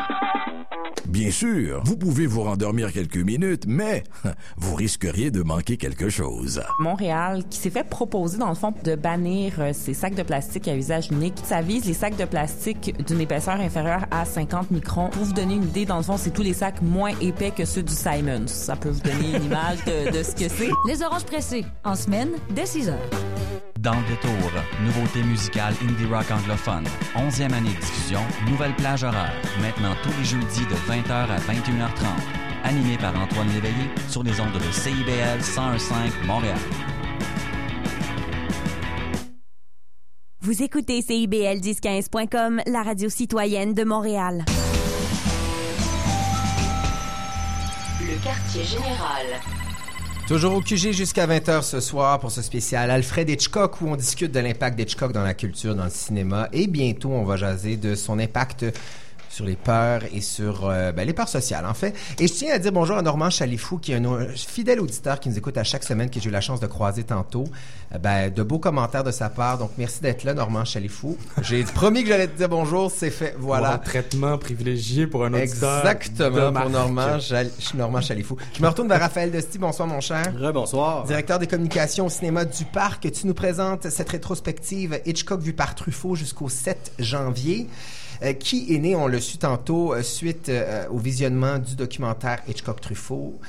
[1.10, 4.06] Bien sûr, vous pouvez vous rendormir quelques minutes, mais
[4.58, 6.64] vous risqueriez de manquer quelque chose.
[6.80, 10.70] Montréal, qui s'est fait proposer, dans le fond, de bannir euh, ces sacs de plastique
[10.70, 11.36] à usage unique.
[11.44, 15.10] Ça vise les sacs de plastique d'une épaisseur inférieure à 50 microns.
[15.10, 17.66] Pour vous donner une idée, dans le fond, c'est tous les sacs moins épais que
[17.66, 18.48] ceux du Simons.
[18.48, 20.70] Ça peut vous donner une image de, de ce que c'est.
[20.88, 23.10] Les oranges pressées, en semaine, dès 6 heures.
[23.82, 24.52] Dans le détour,
[24.84, 26.84] nouveauté musicale indie rock anglophone.
[27.16, 29.34] 11e année de diffusion, nouvelle plage horaire.
[29.60, 32.06] Maintenant tous les jeudis de 20h à 21h30.
[32.64, 36.60] Animé par Antoine Léveillé sur les ondes de CIBL 101.5 Montréal.
[40.42, 44.46] Vous écoutez CIBL 1015.com, la radio citoyenne de Montréal.
[48.00, 49.26] Le quartier général.
[50.32, 54.32] Toujours au QG jusqu'à 20h ce soir pour ce spécial Alfred Hitchcock où on discute
[54.32, 56.48] de l'impact d'Hitchcock dans la culture, dans le cinéma.
[56.54, 58.66] Et bientôt on va jaser de son impact
[59.32, 61.96] sur les peurs et sur euh, ben, les peurs sociales, en fait.
[62.20, 65.20] Et je tiens à dire bonjour à Normand Chalifou, qui est un, un fidèle auditeur
[65.22, 67.46] qui nous écoute à chaque semaine, que j'ai eu la chance de croiser tantôt.
[67.94, 69.58] Euh, ben, de beaux commentaires de sa part.
[69.58, 71.18] Donc, merci d'être là, Normand Chalifou.
[71.42, 73.36] J'ai promis que j'allais te dire bonjour, c'est fait.
[73.40, 73.74] Voilà.
[73.74, 75.80] Un traitement privilégié pour un auditeur.
[75.80, 78.36] Exactement, de pour Normand, Jal- Normand Chalifou.
[78.58, 79.58] Je me retourne vers Raphaël Desti.
[79.58, 80.34] Bonsoir, mon cher.
[80.54, 81.06] bonsoir.
[81.06, 83.10] Directeur des communications au cinéma du Parc.
[83.12, 87.68] Tu nous présentes cette rétrospective Hitchcock vue par Truffaut jusqu'au 7 janvier.
[88.24, 92.40] Euh, qui est né, on le su tantôt, euh, suite euh, au visionnement du documentaire
[92.48, 93.40] Hitchcock-Truffaut.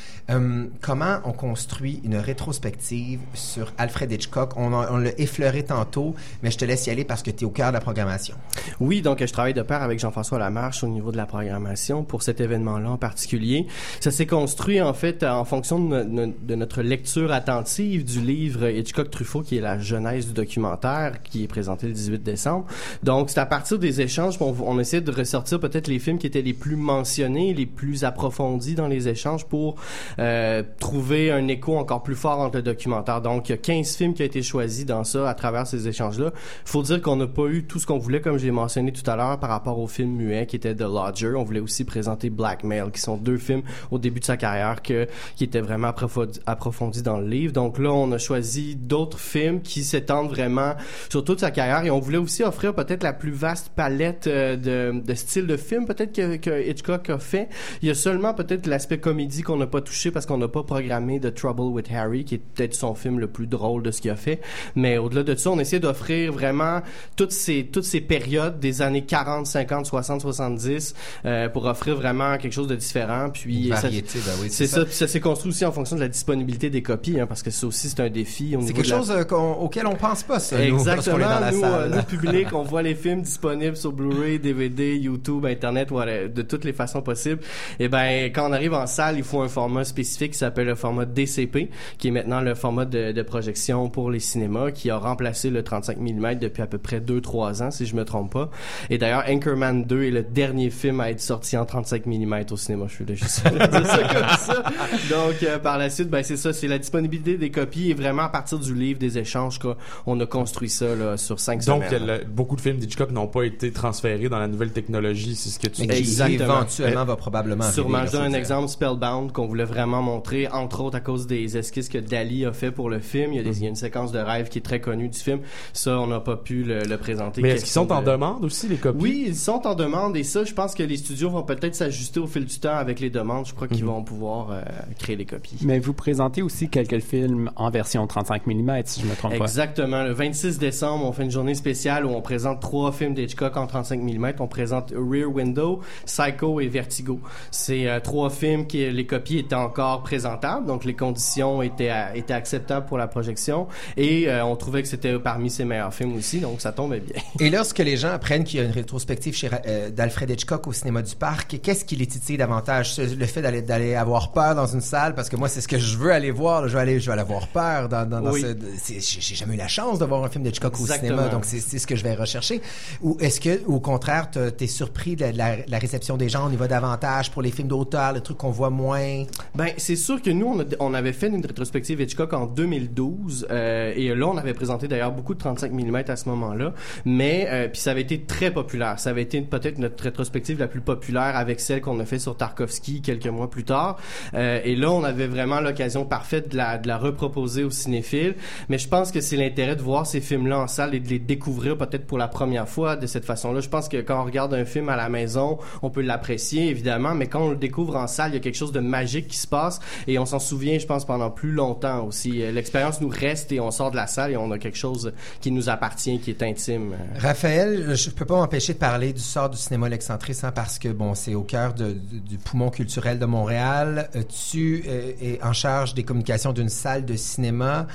[0.80, 4.52] Comment on construit une rétrospective sur Alfred Hitchcock?
[4.56, 7.46] On, on l'a effleuré tantôt, mais je te laisse y aller parce que tu es
[7.46, 8.34] au cœur de la programmation.
[8.80, 12.22] Oui, donc je travaille de pair avec Jean-François Lamarche au niveau de la programmation pour
[12.22, 13.66] cet événement-là en particulier.
[14.00, 19.42] Ça s'est construit en fait en fonction de, de notre lecture attentive du livre Hitchcock-Truffaut,
[19.42, 22.64] qui est la genèse du documentaire, qui est présenté le 18 décembre.
[23.02, 26.26] Donc c'est à partir des échanges qu'on on essaie de ressortir peut-être les films qui
[26.26, 29.76] étaient les plus mentionnés, les plus approfondis dans les échanges pour
[30.18, 33.20] euh, trouver un écho encore plus fort entre le documentaire.
[33.20, 35.88] Donc, il y a 15 films qui ont été choisis dans ça à travers ces
[35.88, 36.32] échanges-là.
[36.64, 39.16] Faut dire qu'on n'a pas eu tout ce qu'on voulait, comme j'ai mentionné tout à
[39.16, 41.34] l'heure, par rapport au film muet qui était The Lodger.
[41.36, 45.06] On voulait aussi présenter Blackmail, qui sont deux films au début de sa carrière que,
[45.36, 47.52] qui étaient vraiment approfondis, approfondis dans le livre.
[47.52, 50.74] Donc là, on a choisi d'autres films qui s'étendent vraiment
[51.08, 54.51] sur toute sa carrière et on voulait aussi offrir peut-être la plus vaste palette euh,
[54.56, 57.48] de, de styles de films peut-être que, que Hitchcock a fait.
[57.82, 60.62] Il y a seulement peut-être l'aspect comédie qu'on n'a pas touché parce qu'on n'a pas
[60.62, 64.00] programmé The Trouble with Harry, qui est peut-être son film le plus drôle de ce
[64.00, 64.40] qu'il a fait.
[64.76, 66.80] Mais au-delà de ça, on essaie d'offrir vraiment
[67.16, 72.36] toutes ces, toutes ces périodes des années 40, 50, 60, 70 euh, pour offrir vraiment
[72.38, 73.30] quelque chose de différent.
[73.32, 74.78] Puis Une ça- variété, ben oui, c'est ça.
[74.80, 74.84] ça.
[74.84, 77.50] Puis ça s'est construit aussi en fonction de la disponibilité des copies, hein, parce que
[77.50, 78.56] ça aussi c'est un défi.
[78.60, 81.18] C'est quelque la- chose euh, qu'on- auquel on pense pas, ça, nous, Exactement.
[81.18, 81.92] lorsqu'on est dans la nous, salle.
[81.92, 86.42] euh, nous, public, on voit les films disponibles sur Blu-ray, DVD, YouTube, Internet, voilà, de
[86.42, 87.40] toutes les façons possibles.
[87.80, 90.74] Et ben, quand on arrive en salle, il faut un format spécifique qui s'appelle le
[90.74, 94.98] format DCP, qui est maintenant le format de, de projection pour les cinémas, qui a
[94.98, 98.50] remplacé le 35 mm depuis à peu près 2-3 ans, si je me trompe pas.
[98.90, 102.56] Et d'ailleurs, Anchorman 2 est le dernier film à être sorti en 35 mm au
[102.56, 102.86] cinéma.
[102.88, 104.62] Je suis là, juste dire ça comme ça.
[105.10, 108.22] Donc, euh, par la suite, ben, c'est ça, c'est la disponibilité des copies et vraiment
[108.22, 112.06] à partir du livre, des échanges, qu'on a construit ça, là, sur 5 Donc, semaines.
[112.06, 115.58] le- beaucoup de films d'Hitchcock n'ont pas été transférés dans la nouvelle technologie, c'est ce
[115.58, 116.22] que tu Mais qui, dis.
[116.34, 118.38] éventuellement, va probablement Sûrement, je donne un dire.
[118.38, 122.52] exemple, Spellbound, qu'on voulait vraiment montrer, entre autres à cause des esquisses que Dali a
[122.52, 123.32] fait pour le film.
[123.32, 125.08] Il y a, des, il y a une séquence de rêve qui est très connue
[125.08, 125.40] du film.
[125.72, 127.42] Ça, on n'a pas pu le, le présenter.
[127.42, 128.98] Mais est-ce qu'ils sont en de- demande aussi, les copies?
[129.02, 132.18] Oui, ils sont en demande et ça, je pense que les studios vont peut-être s'ajuster
[132.20, 133.46] au fil du temps avec les demandes.
[133.46, 133.90] Je crois qu'ils Mhm.
[133.90, 134.62] vont pouvoir euh,
[134.98, 135.56] créer les copies.
[135.62, 139.44] Mais vous présentez aussi quelques films en version 35 mm, si je me trompe pas.
[139.44, 140.02] Exactement.
[140.04, 143.66] Le 26 décembre, on fait une journée spéciale où on présente trois films d'Hitchcock en
[143.66, 144.32] 35 mm mm.
[144.40, 147.20] On présente Rear Window, Psycho et Vertigo.
[147.50, 152.16] C'est euh, trois films qui les copies étaient encore présentables, donc les conditions étaient à-
[152.16, 156.16] étaient acceptables pour la projection et euh, on trouvait que c'était parmi ses meilleurs films
[156.16, 157.20] aussi, donc ça tombait bien.
[157.40, 160.72] Et lorsque les gens apprennent qu'il y a une rétrospective chez euh, d'Alfred Hitchcock au
[160.72, 162.98] cinéma du parc, qu'est-ce qui les titille davantage?
[162.98, 165.78] Le fait d'aller d'aller avoir peur dans une salle, parce que moi c'est ce que
[165.78, 166.62] je veux aller voir.
[166.62, 166.68] là.
[166.68, 168.40] Je veux aller, je veux aller avoir peur dans, dans, dans Oui.
[168.42, 168.56] ce.
[168.78, 171.60] c'est- J'ai jamais eu la chance de voir un film d'Hitchcock au cinéma, donc c'est
[171.60, 172.60] c'est ce que je vais rechercher.
[173.02, 176.56] Ou est-ce que, au contraire, te- t'es surpris de la, réception des gens On y
[176.56, 179.24] va davantage pour les films d'auteur, les trucs qu'on voit moins?
[179.54, 184.14] Ben, c'est sûr que nous, on avait fait une rétrospective Hitchcock en 2012, euh, et
[184.14, 186.74] là, on avait présenté d'ailleurs beaucoup de 35 mm à ce moment-là,
[187.04, 188.98] mais euh, puis ça avait été très populaire.
[188.98, 192.36] Ça avait été peut-être notre rétrospective la plus populaire avec celle qu'on a fait sur
[192.36, 193.98] Tarkovsky quelques mois plus tard.
[194.34, 198.34] Euh, et là, on avait vraiment l'occasion parfaite de la, de la reproposer aux cinéphiles.
[198.68, 201.18] Mais je pense que c'est l'intérêt de voir ces films-là en salle et de les
[201.18, 203.60] découvrir peut-être pour la première fois de cette façon-là.
[203.60, 207.26] Je pense quand on regarde un film à la maison, on peut l'apprécier évidemment, mais
[207.26, 209.46] quand on le découvre en salle, il y a quelque chose de magique qui se
[209.46, 212.42] passe et on s'en souvient, je pense, pendant plus longtemps aussi.
[212.42, 215.12] Euh, L'expérience nous reste et on sort de la salle et on a quelque chose
[215.40, 216.94] qui nous appartient, qui est intime.
[217.18, 220.88] Raphaël, je peux pas m'empêcher de parler du sort du cinéma L'Excentrice, hein, parce que
[220.88, 224.08] bon, c'est au cœur du poumon culturel de Montréal.
[224.16, 227.86] Euh, tu euh, es en charge des communications d'une salle de cinéma.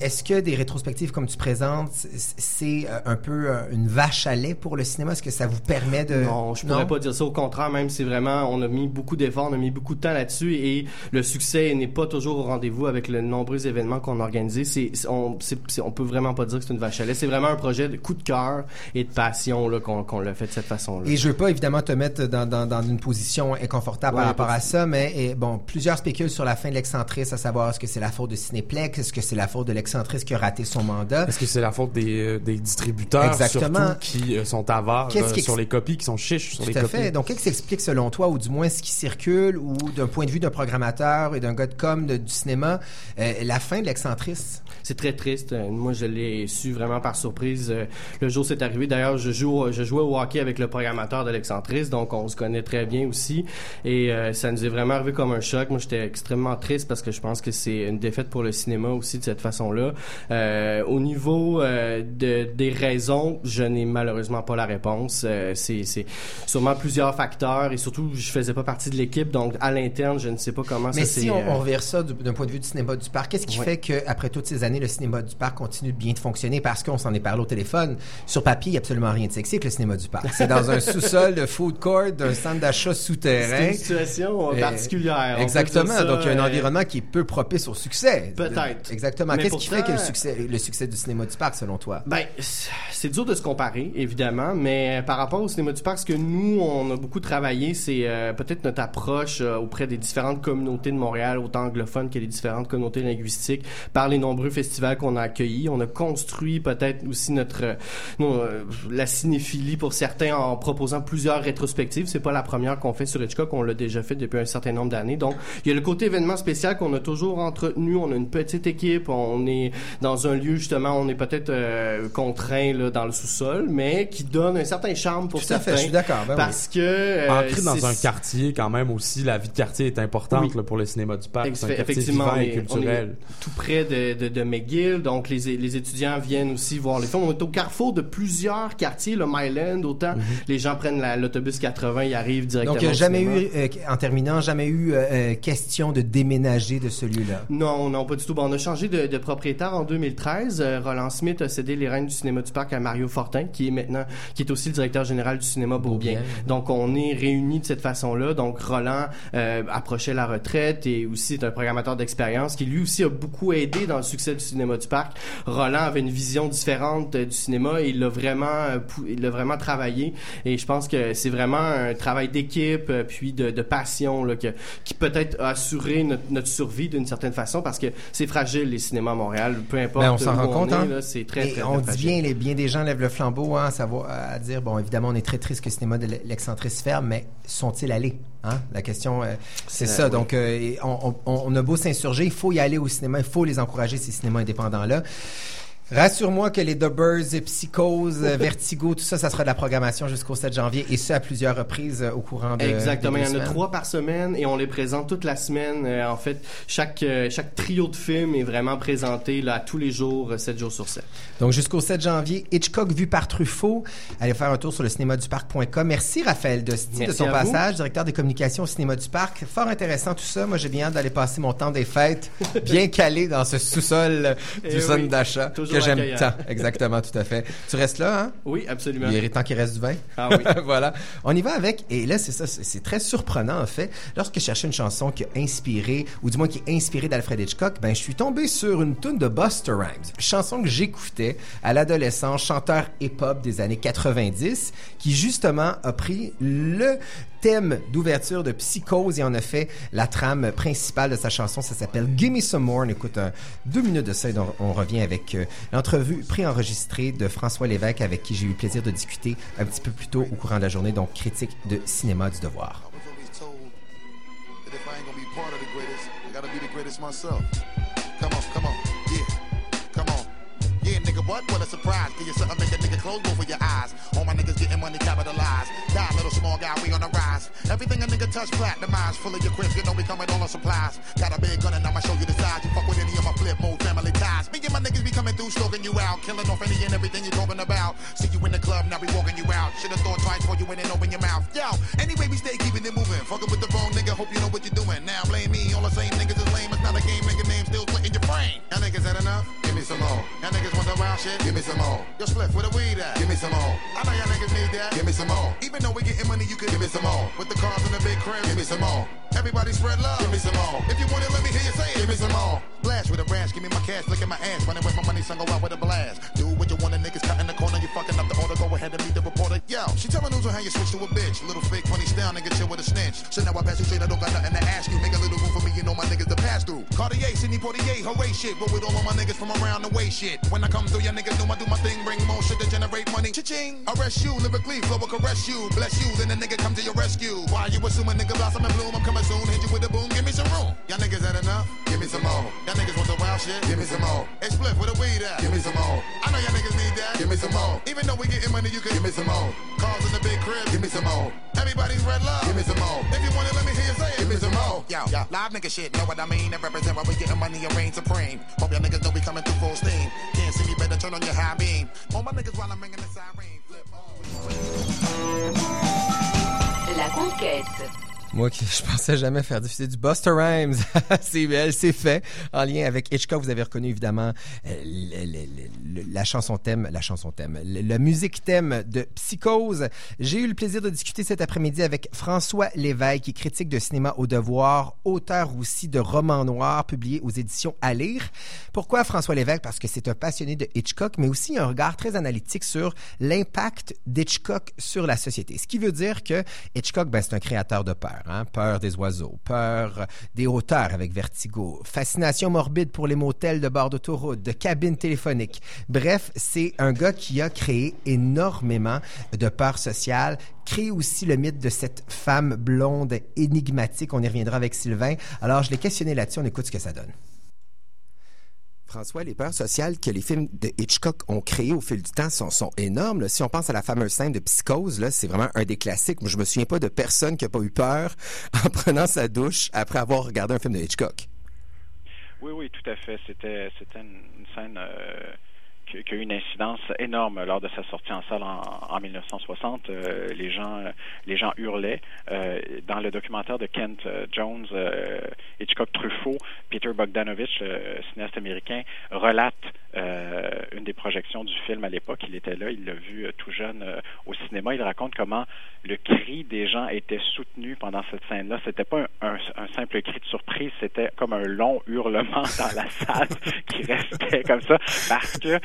[0.00, 4.76] Est-ce que des rétrospectives comme tu présentes, c'est un peu une vache à lait pour
[4.76, 5.15] le cinéma?
[5.16, 7.24] Est-ce que ça vous permet de Non, je pourrais pas dire ça.
[7.24, 10.00] Au contraire, même c'est vraiment, on a mis beaucoup d'efforts, on a mis beaucoup de
[10.00, 14.20] temps là-dessus et le succès n'est pas toujours au rendez-vous avec les nombreux événements qu'on
[14.20, 14.64] a organisés.
[14.64, 17.14] C'est, on, c'est, c'est- on peut vraiment pas dire que c'est une vache à lait.
[17.14, 18.64] C'est vraiment un projet de coup de cœur
[18.94, 21.08] et de passion là, qu'on, qu'on l'a fait de cette façon-là.
[21.10, 24.28] Et je veux pas évidemment te mettre dans, dans, dans une position inconfortable Ouais, par
[24.28, 27.70] rapport à ça, mais et, bon, plusieurs spéculent sur la fin de l'excentrice, à savoir
[27.70, 30.34] est-ce que c'est la faute de Cinéplex, est-ce que c'est la faute de l'excentrice qui
[30.34, 31.26] a raté son mandat?
[31.28, 33.86] Est-ce que c'est la faute des, euh, des distributeurs Exactement.
[33.86, 36.64] surtout qui euh, sont avares Qu'est-ce euh, qui sur les copies, qui sont chiches sur
[36.64, 36.96] Tout les à copies?
[36.96, 37.10] fait.
[37.10, 40.24] Donc, qu'est-ce qui s'explique selon toi, ou du moins ce qui circule, ou d'un point
[40.26, 42.80] de vue d'un programmateur et d'un gars de com de- du cinéma,
[43.18, 44.62] euh, la fin de l'excentrice?
[44.82, 45.52] C'est très triste.
[45.52, 47.70] Euh, Moi, je l'ai su vraiment par surprise.
[47.70, 47.86] Euh,
[48.20, 48.86] Le jour c'est arrivé.
[48.86, 52.36] D'ailleurs, je joue, je jouais au hockey avec le programmateur de l'Excentrice, donc on se
[52.36, 53.44] connaît très bien aussi.
[53.84, 55.70] Et euh, ça nous est vraiment arrivé comme un choc.
[55.70, 58.88] Moi, j'étais extrêmement triste parce que je pense que c'est une défaite pour le cinéma
[58.90, 59.92] aussi de cette façon-là.
[60.30, 64.86] Euh, au niveau euh, de, des raisons, je n'ai malheureusement pas la réponse.
[65.24, 66.06] Euh, c'est, c'est
[66.46, 70.28] sûrement plusieurs facteurs et surtout, je faisais pas partie de l'équipe, donc à l'interne, je
[70.28, 72.46] ne sais pas comment Mais ça si s'est, on, euh, on ça du- d'un point
[72.46, 73.64] de vue du cinéma du parc, qu'est-ce qui Ouais.
[73.64, 76.60] fait qu'après toutes ces années, le cinéma du parc continue de bien fonctionner?
[76.60, 77.96] Parce qu'on s'en est parlé au téléphone?
[78.26, 80.26] Sur papier, il n'y a absolument rien de sexy avec le cinéma du parc.
[80.32, 83.56] C'est dans un sous-sol de food court, d'un centre d'achat souterrain.
[83.58, 85.36] C'est une situation euh, particulière.
[85.40, 85.92] Exactement.
[85.94, 88.32] ça, Donc, il y a un euh, environnement qui est peu propice au succès.
[88.36, 88.90] Peut-être.
[88.92, 89.34] Exactement.
[89.36, 92.02] Mais Qu'est-ce qui fait que le succès, le succès du cinéma du parc, selon toi?
[92.06, 92.24] Ben,
[92.90, 96.12] c'est dur de se comparer, évidemment, mais par rapport au cinéma du parc, ce que
[96.12, 100.90] nous, on a beaucoup travaillé, c'est euh, peut-être notre approche euh, auprès des différentes communautés
[100.90, 105.22] de Montréal, autant anglophones que les différentes communautés linguistiques, par les nombreux festivals qu'on a
[105.22, 105.68] accueillis.
[105.68, 107.74] On a construit peut-être aussi notre euh,
[108.20, 112.06] euh, la cinéphilie pour certains en proposant plusieurs rétrospectives.
[112.06, 114.72] C'est pas la première qu'on fait sur Hitchcock, on l'a déjà fait depuis un certain
[114.72, 115.16] nombre d'années.
[115.16, 115.34] Donc,
[115.64, 117.96] il y a le côté événement spécial qu'on a toujours entretenu.
[117.96, 122.08] On a une petite équipe, on est dans un lieu justement, on est peut-être euh,
[122.08, 125.64] contraint là, dans le sous-sol, mais qui donne un certain charme pour Tout à fait,
[125.64, 125.76] certains.
[125.76, 126.36] je suis d'accord, ben oui.
[126.36, 129.98] parce que euh, Ancré dans un quartier, quand même, aussi, la vie de quartier est
[129.98, 130.56] importante Oui.
[130.56, 131.50] là, pour le cinéma du parc.
[131.54, 133.16] C'est un quartier effectivement, vivant on et est, on culturel.
[133.20, 137.06] est tout près de, de, de McGill, donc les, les étudiants viennent aussi voir les
[137.06, 137.24] films.
[137.24, 140.22] On est au carrefour de plusieurs quartiers, le Myland, autant Mhm.
[140.48, 143.18] les gens prennent la- l'autobus 80, ils arrivent directement Donc, il n'y a au jamais
[143.20, 143.40] cinéma.
[143.40, 147.44] eu, euh, en terminant, jamais eu euh, euh, question de déménager de ce lieu-là?
[147.50, 148.34] Non, non, pas du tout.
[148.34, 150.60] Bon, on a changé de, de propriétaire en 2013.
[150.60, 153.68] Euh, Roland Smith a cédé les rênes du cinéma du parc à Mario Fortin, qui
[153.68, 154.04] est maintenant,
[154.34, 156.20] qui est aussi le directeur général du cinéma Beaubien.
[156.46, 158.34] Donc, on est réunis de cette façon-là.
[158.34, 163.04] Donc, Roland euh, approchait la retraite et aussi est un programmateur d'expérience qui lui aussi
[163.04, 165.16] a beaucoup aidé dans le succès du cinéma du parc.
[165.46, 169.30] Roland avait une vision différente euh, du cinéma et il l'a vraiment, euh, il l'a
[169.30, 170.14] vraiment travaillé.
[170.44, 174.36] Et je pense que c'est vraiment un travail d'équipe euh, puis de, de passion là,
[174.36, 174.48] que,
[174.84, 178.78] qui peut-être a assuré notre, notre survie d'une certaine façon parce que c'est fragile les
[178.78, 179.56] cinémas à Montréal.
[179.68, 180.86] Peu importe Ben, on s'en rend compte, est, hein?
[180.86, 182.08] là, c'est très, Et très, on très dit fragile.
[182.10, 185.08] bien, les, bien des gens lèvent le flambeau, hein, à savoir, à dire, bon, évidemment,
[185.08, 188.18] on est très triste que le cinéma de l'excentrice ferme, mais sont-ils allés?
[188.44, 188.60] Hein?
[188.72, 189.34] La question, euh,
[189.66, 190.08] c'est ça.
[190.08, 193.44] Donc, euh, on- on a beau s'insurger, il faut y aller au cinéma, il faut
[193.44, 195.02] les encourager, ces cinémas indépendants-là.
[195.92, 200.34] Rassure-moi que les Birds, Psychose, euh, Vertigo, tout ça, ça sera de la programmation jusqu'au
[200.34, 203.40] 7 janvier et ce à plusieurs reprises euh, au courant de Exactement, il y en
[203.40, 205.86] a trois par semaine et on les présente toute la semaine.
[205.86, 210.32] Euh, en fait, chaque chaque trio de films est vraiment présenté là tous les jours,
[210.32, 211.04] euh, 7 jours sur 7.
[211.38, 213.84] Donc jusqu'au 7 janvier, Hitchcock vu par Truffaut.
[214.18, 215.86] Allez faire un tour sur le cinémaduparc.com.
[215.86, 217.26] Merci Raphaël Dosti de vous.
[217.26, 219.44] passage, directeur des communications au Cinéma du Parc.
[219.44, 220.48] Fort intéressant tout ça.
[220.48, 222.32] Moi, j'ai bien hâte d'aller passer mon temps des fêtes
[222.64, 226.32] bien calé dans ce sous-sol Eh du centre oui, d'achat que j'aime tant.
[226.48, 227.44] Exactement, tout à fait.
[227.68, 228.32] Tu restes là, hein?
[228.44, 229.08] Oui, absolument.
[229.10, 229.94] Il est temps qu'il reste du vin.
[230.16, 230.44] Ah oui.
[230.64, 230.92] voilà.
[231.24, 233.90] On y va avec, et là, c'est ça, c'est c'est très surprenant, en fait.
[234.16, 237.40] Lorsque je cherchais une chanson qui a inspiré, ou du moins qui est inspirée d'Alfred
[237.40, 240.12] Hitchcock, ben, je suis tombé sur une tune de Buster Rhymes.
[240.18, 246.98] Chanson que j'écoutais à l'adolescence, chanteur hip-hop des années 90, qui justement a pris le
[247.46, 251.62] thème d'ouverture de Psychose et en a fait la trame principale de sa chanson.
[251.62, 252.78] Ça s'appelle Gimme Some More.
[252.78, 253.30] On écoute un,
[253.66, 258.24] deux minutes de ça et on revient avec euh, l'entrevue préenregistrée de François Lévesque avec
[258.24, 260.62] qui j'ai eu le plaisir de discuter un petit peu plus tôt au courant de
[260.62, 262.82] la journée, donc critique de cinéma du devoir.
[268.22, 268.95] on, on, on.
[270.86, 271.42] Yeah, nigga, what?
[271.50, 272.14] What a surprise.
[272.16, 273.90] Give you something, make a nigga close both of your eyes.
[274.14, 275.70] All my niggas getting money capitalized.
[275.90, 277.50] Die, little small guy, we on the rise.
[277.68, 279.18] Everything a nigga touch, platinumized.
[279.18, 281.00] Full of your crisp, you know we coming all on supplies.
[281.18, 282.62] Got a big gun and I'ma show you the size.
[282.62, 284.46] You fuck with any of my flip mode family ties.
[284.54, 286.22] Me and my niggas be coming through, stroking you out.
[286.22, 287.98] Killing off any and everything you talking about.
[288.14, 289.74] See you in the club, now we walking you out.
[289.82, 291.42] Should've thought twice before you went and open your mouth.
[291.50, 291.66] Yo,
[291.98, 293.18] anyway, we stay keeping it moving.
[293.26, 295.02] Fucking with the wrong nigga, hope you know what you're doing.
[295.02, 296.70] Now blame me, all the same niggas is lame.
[296.70, 298.62] It's not a game, nigga name still splitting your brain.
[298.70, 299.42] Y'all niggas had enough?
[299.66, 300.22] Give me some more.
[300.46, 301.38] Y'all niggas the wild shit?
[301.40, 302.04] Give me some more.
[302.18, 303.16] Yo, Spliff, where the weed at?
[303.16, 303.72] Give me some more.
[303.96, 304.92] I know y'all niggas need that.
[304.92, 305.56] Give me some more.
[305.62, 307.30] Even though we getting money, you could give me some more.
[307.38, 309.08] With the cars and the big crib, give me some more.
[309.36, 310.20] Everybody spread love.
[310.20, 310.82] Give me some more.
[310.88, 311.96] If you want it, let me hear you say it.
[312.04, 312.60] Give me some more.
[312.82, 314.64] Blast with a branch, give me my cash, look at my ass.
[314.66, 316.22] Running with my money, son, go out with a blast.
[316.36, 318.52] Do what you want, the niggas cut in the corner, fucking up the order.
[318.60, 319.56] Go ahead and meet the reporter.
[319.72, 321.40] Yo, she telling news on how you switch to a bitch.
[321.48, 323.24] Little fake funny style, nigga, chill with a snitch.
[323.32, 325.00] So now I pass you straight, I don't got nothing to ask you.
[325.00, 326.84] Make a little room for me, you know my niggas to pass through.
[326.92, 328.60] Cartier, Sidney Portier, hooray shit.
[328.60, 330.44] Roll with all of my niggas from around the way shit.
[330.52, 332.68] When I come through, y'all niggas know I do my thing, bring more shit to
[332.68, 333.32] generate money.
[333.32, 333.88] Cha-ching.
[333.96, 335.56] Arrest you, lyrically, flow will caress you.
[335.72, 337.48] Bless you, then the nigga come to your rescue.
[337.48, 338.92] Why you assuming nigga blossom and bloom?
[338.92, 340.76] I'm coming soon, hit you with a boom, give me some room.
[340.88, 341.64] Y'all niggas had enough?
[341.86, 342.44] Give me some more.
[342.68, 343.56] Y'all niggas want the wild shit?
[343.64, 344.28] Give me some more.
[344.44, 345.40] Hey, Spliff, where the weed at?
[345.40, 346.04] Give me some more.
[346.24, 347.16] I know y'all niggas need that.
[347.16, 347.80] Give me some more.
[347.86, 349.54] Even though we getting money, you can give me some more.
[349.78, 351.32] Cars in the big crib, give me some more.
[351.56, 353.00] Everybody's red love, give me some more.
[353.14, 354.18] If you want it, let me hear you say it.
[354.18, 354.84] Give me some more.
[354.88, 356.52] Yo, yo, live nigga shit, know what I mean?
[356.52, 358.40] And represent why we getting money and reign supreme.
[358.58, 360.10] Hope y'all niggas know we coming through full steam.
[360.34, 361.88] Can't see me, better turn on your high beam.
[362.14, 363.62] All my niggas while I'm ringing the siren.
[363.66, 363.86] Flip
[366.96, 368.05] La conquête.
[368.36, 370.74] Moi, qui je pensais jamais faire diffuser du Buster Rhymes
[371.22, 372.22] CBL, c'est fait.
[372.52, 374.34] En lien avec Hitchcock, vous avez reconnu évidemment
[374.66, 375.36] euh,
[376.12, 379.88] la chanson thème, la chanson thème, la musique thème de Psychose.
[380.20, 383.78] J'ai eu le plaisir de discuter cet après-midi avec François Lévesque, qui est critique de
[383.78, 388.22] cinéma au devoir, auteur aussi de romans noirs publiés aux éditions à lire.
[388.74, 389.62] Pourquoi François Lévesque?
[389.62, 393.96] Parce que c'est un passionné de Hitchcock, mais aussi un regard très analytique sur l'impact
[394.06, 395.56] d'Hitchcock sur la société.
[395.56, 398.25] Ce qui veut dire que Hitchcock, ben, c'est un créateur de peur.
[398.28, 398.44] Hein?
[398.44, 403.90] Peur des oiseaux, peur des hauteurs avec vertigo, fascination morbide pour les motels de bord
[403.90, 405.62] d'autoroute, de cabines téléphoniques.
[405.88, 408.98] Bref, c'est un gars qui a créé énormément
[409.38, 414.12] de peur sociale, créé aussi le mythe de cette femme blonde énigmatique.
[414.12, 415.14] On y reviendra avec Sylvain.
[415.40, 416.40] Alors, je l'ai questionné là-dessus.
[416.40, 417.12] On écoute ce que ça donne.
[418.96, 422.30] François, les peurs sociales que les films de Hitchcock ont créées au fil du temps
[422.30, 423.28] sont, énormes.
[423.28, 426.22] Si on pense à la fameuse scène de Psychose, c'est vraiment un des classiques.
[426.22, 428.14] Moi, je me souviens pas de personne qui a pas eu peur
[428.64, 431.28] en prenant sa douche après avoir regardé un film de Hitchcock.
[432.40, 433.20] Oui, oui, tout à fait.
[433.26, 435.34] C'était, c'était une, une scène euh,
[435.86, 439.88] qui, a eu une incidence énorme lors de sa sortie en salle en, en 1960.
[439.90, 440.84] Euh, les gens,
[441.26, 442.00] les gens hurlaient.
[442.30, 444.66] Euh, dans le documentaire de Kent euh, Jones,
[445.60, 446.38] Hitchcock Truffaut,
[446.70, 447.62] Peter Bogdanovich,
[448.12, 449.54] cinéaste américain, relate
[450.72, 452.20] une des projections du film à l'époque.
[452.28, 453.82] Il était là, il l'a vu tout jeune
[454.26, 454.74] au cinéma.
[454.74, 455.46] Il raconte comment
[455.84, 458.60] le cri des gens était soutenu pendant cette scène-là.
[458.64, 462.88] C'était pas un, un- simple cri de surprise, c'était comme un long hurlement dans la
[462.90, 463.28] salle
[463.68, 464.76] qui restait comme ça,
[465.08, 465.58] parce que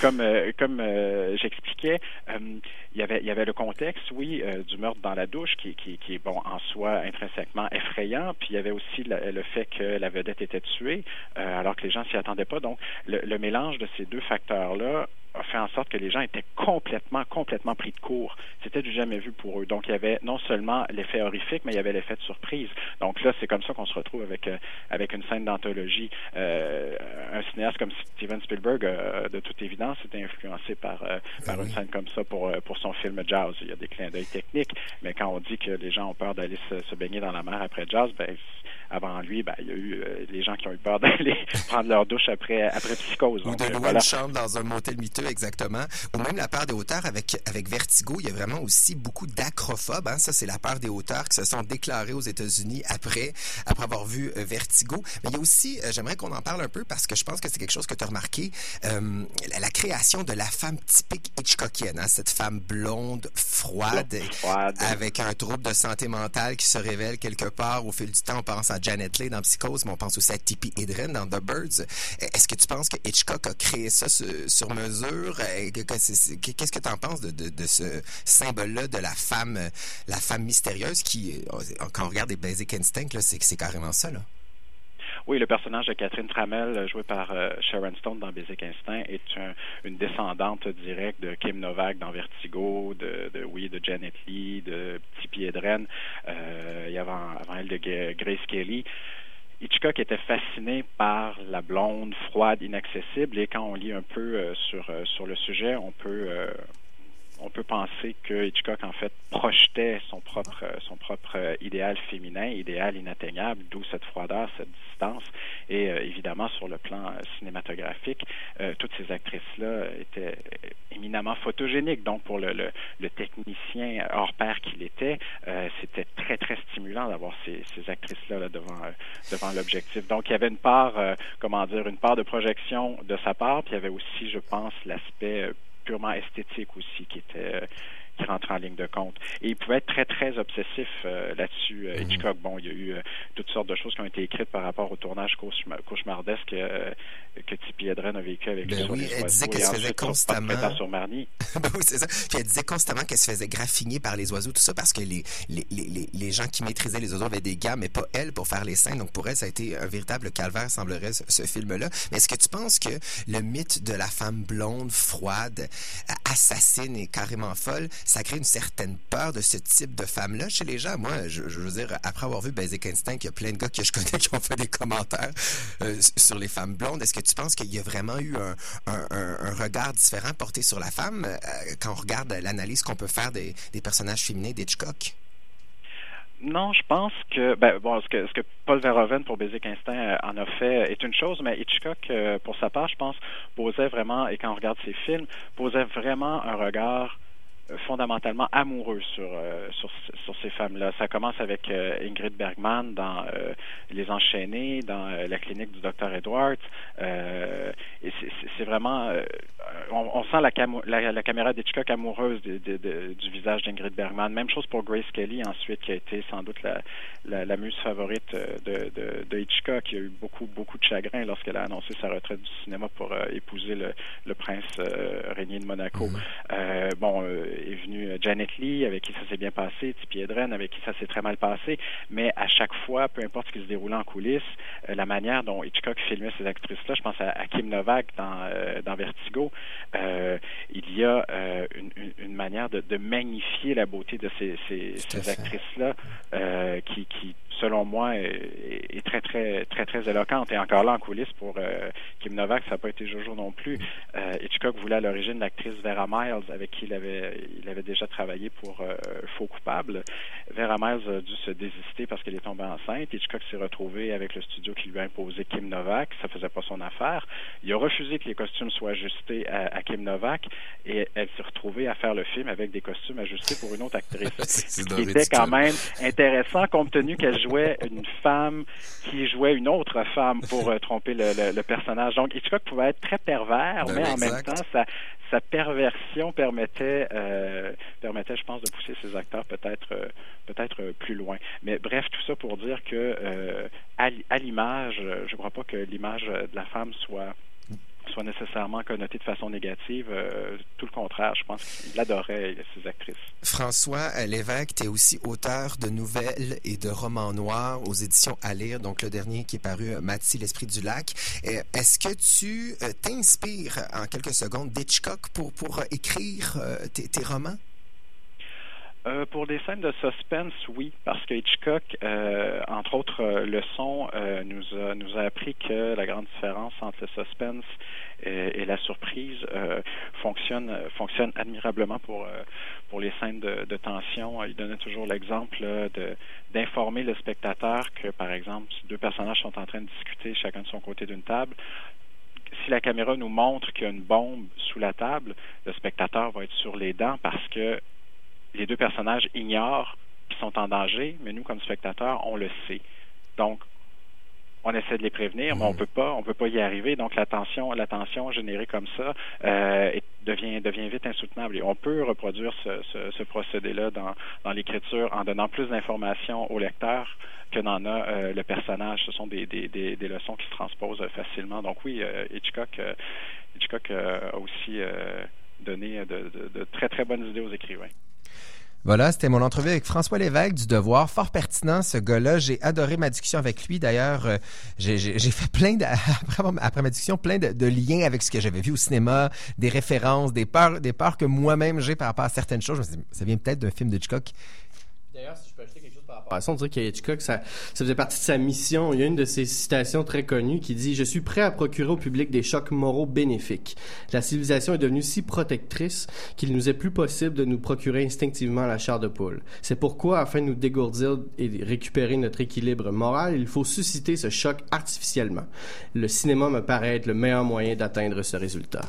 [0.00, 2.58] comme euh, comme euh, j'expliquais, euh,
[2.94, 5.54] il y avait il y avait le contexte, oui, euh, du meurtre dans la douche
[5.56, 9.30] qui, qui, qui est bon en soi intrinsèquement effrayant, puis il y avait aussi la-
[9.30, 11.04] le fait que la vedette était tuée,
[11.38, 12.60] euh, alors que les gens s'y attendaient pas.
[12.60, 16.22] Donc le, le mélange de ces deux facteurs-là a fait en sorte que les gens
[16.22, 18.36] étaient complètement, complètement pris de court.
[18.64, 19.64] C'était du jamais vu pour eux.
[19.64, 22.68] Donc, il y avait non seulement l'effet horrifique, mais il y avait l'effet de surprise.
[23.00, 24.56] Donc là, c'est comme ça qu'on se retrouve avec, euh,
[24.90, 26.10] avec une scène d'anthologie.
[26.36, 26.96] Euh,
[27.32, 31.68] un cinéaste comme Steven Spielberg, euh, de toute évidence, était influencé par, euh, par une
[31.68, 33.54] scène comme ça pour, euh, pour son film Jazz.
[33.60, 34.72] Il y a des clins d'œil techniques,
[35.02, 37.42] mais quand on dit que les gens ont peur d'aller se, se baigner dans la
[37.42, 38.36] mer après Jazz, ben,
[38.90, 41.36] avant lui, ben, il y a eu euh, les gens qui ont eu peur d'aller
[41.68, 43.42] prendre leur douche après, après Psychose.
[43.44, 44.00] Ou de euh, louer voilà.
[44.00, 45.84] une chambre dans un motel miteux, exactement.
[46.14, 48.16] Ou même la peur des hauteurs avec, avec Vertigo.
[48.18, 50.08] Il y a vraiment aussi beaucoup d'acrophobes.
[50.08, 50.18] Hein.
[50.18, 53.32] Ça, c'est la peur des hauteurs qui se sont déclarés aux États-Unis après,
[53.66, 55.02] après avoir vu euh, Vertigo.
[55.22, 57.24] Mais il y a aussi, euh, j'aimerais qu'on en parle un peu parce que je
[57.24, 58.50] pense que c'est quelque chose que tu as remarqué,
[58.82, 61.98] la, la création de la femme typique Hitchcockienne.
[61.98, 62.08] Hein.
[62.08, 64.16] Cette femme blonde, froide,
[64.78, 68.38] avec un trouble de santé mentale qui se révèle quelque part au fil du temps.
[68.38, 71.26] On pense à Janet Leigh dans Psychose, mais on pense aussi à Tippi Hedren dans
[71.26, 71.84] The Birds.
[72.20, 75.36] Est-ce que tu penses que Hitchcock a créé ça sur, sur mesure?
[75.36, 79.58] Qu'est-ce que tu en penses de, de, de ce symbole-là de la femme,
[80.06, 84.22] la femme mystérieuse qui, euh, quand on regarde les Basic Instinct, c'est carrément ça, là.
[85.30, 89.04] Oui, le personnage de Catherine Tramell, euh, joué par euh, Sharon Stone dans Basic Instinct,
[89.08, 89.54] est un-
[89.84, 95.00] une descendante directe de Kim Novak dans Vertigo, de, de oui, de Janet Lee, de
[95.20, 95.86] Tippi Hedren,
[96.26, 97.76] euh, et avant, avant elle de
[98.14, 98.82] Grace Kelly.
[99.60, 104.84] Hitchcock était fasciné par la blonde, froide, inaccessible, et quand on lit un peu sur,
[105.04, 106.28] sur le sujet, on peut
[107.42, 112.46] on peut penser que Hitchcock en fait projetait son propre son propre euh, idéal féminin,
[112.46, 115.22] idéal inatteignable, d'où cette froideur, cette distance.
[115.68, 118.24] Et euh, évidemment sur le plan euh, cinématographique,
[118.78, 120.36] toutes ces actrices là étaient
[120.94, 122.02] éminemment photogéniques.
[122.02, 122.70] Donc pour le,
[123.16, 125.18] technicien hors pair qu'il était,
[125.80, 128.80] c'était très très stimulant d'avoir ces, ces actrices là, devant
[129.30, 130.06] devant l'objectif.
[130.08, 130.94] Donc il y avait une part,
[131.38, 134.38] comment dire, une part de projection de sa part, puis il y avait aussi, je
[134.38, 135.50] pense, l'aspect
[135.90, 137.66] purement esthétique aussi qui était euh,
[138.20, 139.14] qui rentre en ligne de compte.
[139.42, 141.88] Et il pouvait être très, très obsessif euh, là-dessus.
[141.88, 143.00] Euh, Hitchcock, bon, il y a eu euh,
[143.34, 146.90] toutes sortes de choses qui ont été écrites par rapport au tournage cauchemar- cauchemardesque euh,
[147.46, 149.72] que Tippi Hedren a vécu avec Ben lui sur oui, les elle disait qu'elle se
[149.74, 151.28] faisait constamment- sur Marnie.
[151.60, 152.06] Ben oui, c'est ça.
[152.06, 155.00] Puis elle disait constamment qu'elle se faisait graffiner par les oiseaux, tout ça, parce que
[155.00, 158.04] les, les, les, les- les gens qui maîtrisaient les oiseaux avaient des gars, mais pas
[158.12, 158.98] elle pour faire les scènes.
[158.98, 161.88] Donc pour elle, ça a été un véritable calvaire, semblerait, ce, ce film-là.
[162.10, 162.90] Mais est-ce que tu penses que
[163.28, 165.68] le mythe de la femme blonde, froide,
[166.30, 170.64] assassine et carrément folle, ça crée une certaine peur de ce type de femme-là chez
[170.64, 170.98] les gens?
[170.98, 173.68] Moi, je, veux dire, après avoir vu Basic Instinct, il y a plein de gars
[173.68, 175.30] que je connais qui ont fait des commentaires
[175.82, 177.00] euh, sur les femmes blondes.
[177.02, 178.34] Est-ce que tu penses qu'il y a vraiment eu
[178.86, 183.30] un, regard différent porté sur la femme euh, quand on regarde l'analyse qu'on peut faire
[183.30, 185.14] des, personnages féminins d'Hitchcock?
[186.42, 189.92] Non, je pense que ben bon ce que ce que Paul Verhoeven pour Basic Instinct
[189.92, 192.10] euh, en a fait est une chose, mais Hitchcock
[192.42, 193.14] pour sa part, je pense,
[193.54, 197.18] posait vraiment et quand on regarde ses films, posait vraiment un regard
[197.86, 199.90] fondamentalement amoureux sur euh, sur
[200.24, 200.92] sur ces femmes-là.
[200.98, 203.52] Ça commence avec euh, Ingrid Bergman dans euh,
[203.90, 206.56] Les Enchaînés, dans la clinique du docteur Edwards.
[208.02, 208.12] Et
[208.58, 209.10] c'est- vraiment,
[209.90, 213.62] on, on sent la, camo- la, la caméra d'Hitchcock amoureuse de- de- de- du visage
[213.62, 214.32] d'Ingrid Bergman.
[214.32, 216.82] Même chose pour Grace Kelly ensuite, qui a été sans doute la,
[217.24, 218.32] la, la muse favorite
[218.64, 218.90] de,
[219.28, 219.90] de, Hitchcock.
[219.92, 222.88] Il y a eu beaucoup beaucoup de chagrin lorsqu'elle a annoncé sa retraite du cinéma
[222.96, 223.92] pour euh, épouser le,
[224.26, 226.08] le prince euh, régnier de Monaco.
[226.52, 227.22] Euh, bon,
[227.60, 230.92] est venue Janet Lee, avec qui ça s'est bien passé, Tippi Hedren, avec qui ça
[230.98, 231.78] s'est très mal passé,
[232.10, 234.42] mais à chaque fois, peu importe ce qui se déroulait en coulisses,
[234.88, 238.48] euh, la manière dont Hitchcock filmait ces actrices-là, je pense à, à Kim Novak dans,
[238.52, 239.50] euh, dans Vertigo,
[239.96, 240.38] euh,
[240.72, 241.66] il y a euh,
[242.18, 245.94] une, manière de, de magnifier la beauté de ces, ces, ces actrices-là
[246.34, 250.50] euh, qui, qui, selon moi, est, est très, très, très, très éloquente.
[250.52, 251.90] Et encore là, en coulisses, pour euh,
[252.20, 253.78] Kim Novak, ça n'a pas été Jojo non plus.
[254.16, 258.06] Euh, Hitchcock voulait à l'origine l'actrice Vera Miles, avec qui il avait, il avait déjà
[258.06, 258.94] travaillé pour euh,
[259.36, 260.02] Faux coupable.
[260.54, 263.12] Vera Miles a dû se désister parce qu'elle est tombée enceinte.
[263.12, 266.10] Hitchcock s'est retrouvé avec le studio qui lui a imposé Kim Novak.
[266.22, 267.26] Ça faisait pas son affaire.
[267.62, 270.46] Il a refusé que les costumes soient ajustés à, à Kim Novak
[270.86, 273.96] et elle s'est retrouvée à faire le film avec des costumes ajustés pour une autre
[273.96, 274.30] actrice.
[274.38, 277.49] Ce qui était quand même intéressant compte tenu qu'elle jouait
[277.90, 278.64] une femme
[279.04, 282.14] qui jouait une autre femme pour euh, tromper le, le- le personnage.
[282.14, 284.84] Donc Hitchcock pouvait être très pervers, Ben mais en même temps, sa,
[285.30, 290.06] sa perversion permettait, euh, permettait, je pense, de pousser ses acteurs peut-être euh,
[290.46, 291.36] peut-être plus loin.
[291.62, 293.16] Mais bref, tout ça pour dire que
[293.98, 294.96] à, l'image,
[295.26, 297.34] je ne crois pas que l'image de la femme soit
[298.10, 300.06] soit nécessairement connoté de façon négative.
[300.10, 303.16] Euh, tout le contraire, je pense qu'il adorait ces actrices.
[303.42, 308.54] François Lévesque, tu es aussi auteur de nouvelles et de romans noirs aux éditions à
[308.54, 311.12] lire, donc le dernier qui est paru, Mathis, l'esprit du lac.
[311.46, 317.24] Euh, Est-ce que tu euh, t'inspires en quelques secondes d'Hitchcock pour, pour écrire euh, tes
[317.24, 317.56] romans?
[319.06, 324.10] Euh, pour des scènes de suspense, oui, parce que Hitchcock, euh, entre autres euh, leçons,
[324.44, 327.64] nous, a, nous a appris que la grande différence entre le suspense
[328.22, 329.38] et, la surprise
[330.20, 332.26] fonctionne, fonctionne admirablement pour,
[332.90, 334.44] pour les scènes de, de tension.
[334.44, 335.56] Il donnait toujours l'exemple
[336.52, 340.66] d'informer le spectateur que, par exemple, deux personnages sont en train de discuter chacun de
[340.66, 341.54] son côté d'une table,
[342.64, 345.34] si la caméra nous montre qu'il y a une bombe sous la table,
[345.64, 347.80] le spectateur va être sur les dents parce que
[348.54, 349.96] les deux personnages ignorent
[350.28, 352.80] qu'ils sont en danger, mais nous, comme spectateurs, on le sait.
[353.36, 353.60] Donc,
[354.62, 356.94] on essaie de les prévenir, mais on peut pas, on peut pas y arriver.
[356.94, 359.90] Donc, la tension, la tension générée comme ça euh,
[360.26, 361.56] devient devient vite insoutenable.
[361.56, 366.50] Et on peut reproduire ce, ce, ce procédé-là dans, dans l'écriture en donnant plus d'informations
[366.52, 367.16] au lecteur
[367.52, 369.00] que n'en a euh, le personnage.
[369.06, 371.62] Ce sont des, des, des, des leçons qui se transposent facilement.
[371.62, 372.78] Donc oui, euh, Hitchcock,
[373.56, 374.78] Hitchcock a aussi
[375.60, 377.88] donné de, de, de très très bonnes idées aux écrivains.
[378.84, 381.10] Voilà, c'était mon entrevue avec François Lévesque du Devoir.
[381.10, 382.38] Fort pertinent, ce gars-là.
[382.38, 383.78] J'ai adoré ma discussion avec lui.
[383.78, 384.38] D'ailleurs, euh,
[384.78, 385.84] j'ai fait plein, de,
[386.60, 390.32] après, ma discussion, plein de, liens avec ce que j'avais vu au cinéma, des références,
[390.32, 392.80] des peurs, des peurs que moi-même j'ai par rapport à certaines choses.
[393.12, 394.32] Ça vient peut-être d'un film de Hitchcock.
[396.10, 397.40] Par rapport à ça, on dirait que ça,
[397.74, 398.92] faisait partie de sa mission.
[398.92, 401.52] Il y a une de ses citations très connues qui dit «Je suis prêt à
[401.52, 403.76] procurer au public des chocs moraux bénéfiques.
[404.12, 408.66] La civilisation est devenue si protectrice qu'il nous est plus possible de nous procurer instinctivement
[408.66, 409.40] la chair de poule.
[409.62, 414.30] C'est pourquoi, afin de nous dégourdir et récupérer notre équilibre moral, il faut susciter ce
[414.30, 415.46] choc artificiellement.
[415.94, 418.82] Le cinéma me paraît être le meilleur moyen d'atteindre ce résultat.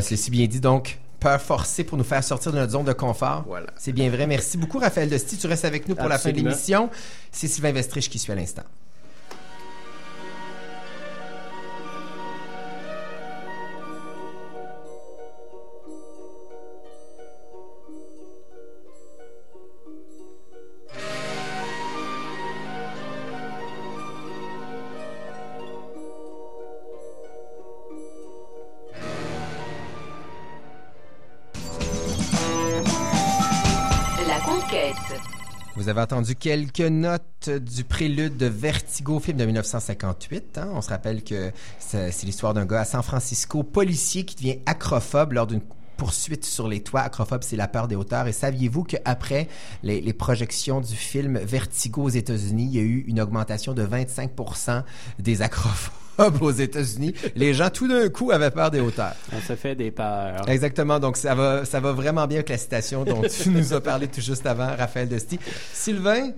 [0.00, 0.60] C'est si bien dit.
[0.60, 3.44] Donc, peur forcée pour nous faire sortir de notre zone de confort.
[3.46, 3.68] Voilà.
[3.76, 4.26] C'est bien vrai.
[4.26, 5.36] Merci beaucoup, Raphaël Dosti.
[5.36, 6.90] Tu restes avec nous pour la fin de l'émission.
[7.30, 8.64] C'est Sylvain Vestrich qui suit à l'instant.
[35.92, 40.58] Avez entendu quelques notes du prélude de Vertigo, film de 1958.
[40.58, 40.70] hein.
[40.72, 45.32] On se rappelle que c'est l'histoire d'un gars à San Francisco, policier, qui devient acrophobe
[45.32, 45.60] lors d'une
[45.98, 47.02] poursuite sur les toits.
[47.02, 48.26] Acrophobe, c'est la peur des hauteurs.
[48.26, 49.48] Et saviez-vous qu'après
[49.82, 53.84] les, les projections du film Vertigo aux États-Unis, il y a eu une augmentation de
[53.86, 54.84] 25%
[55.18, 56.01] des acrophobes?
[56.18, 57.14] Aux États-Unis?
[57.34, 59.14] Les gens, tout d'un coup, avaient peur des hauteurs.
[59.32, 60.48] On se fait des peurs.
[60.48, 60.98] Exactement.
[60.98, 64.08] Donc, ça va, ça va vraiment bien avec la citation dont tu nous as parlé
[64.08, 65.38] tout juste avant, Raphaël Dosti.
[65.72, 66.30] Sylvain,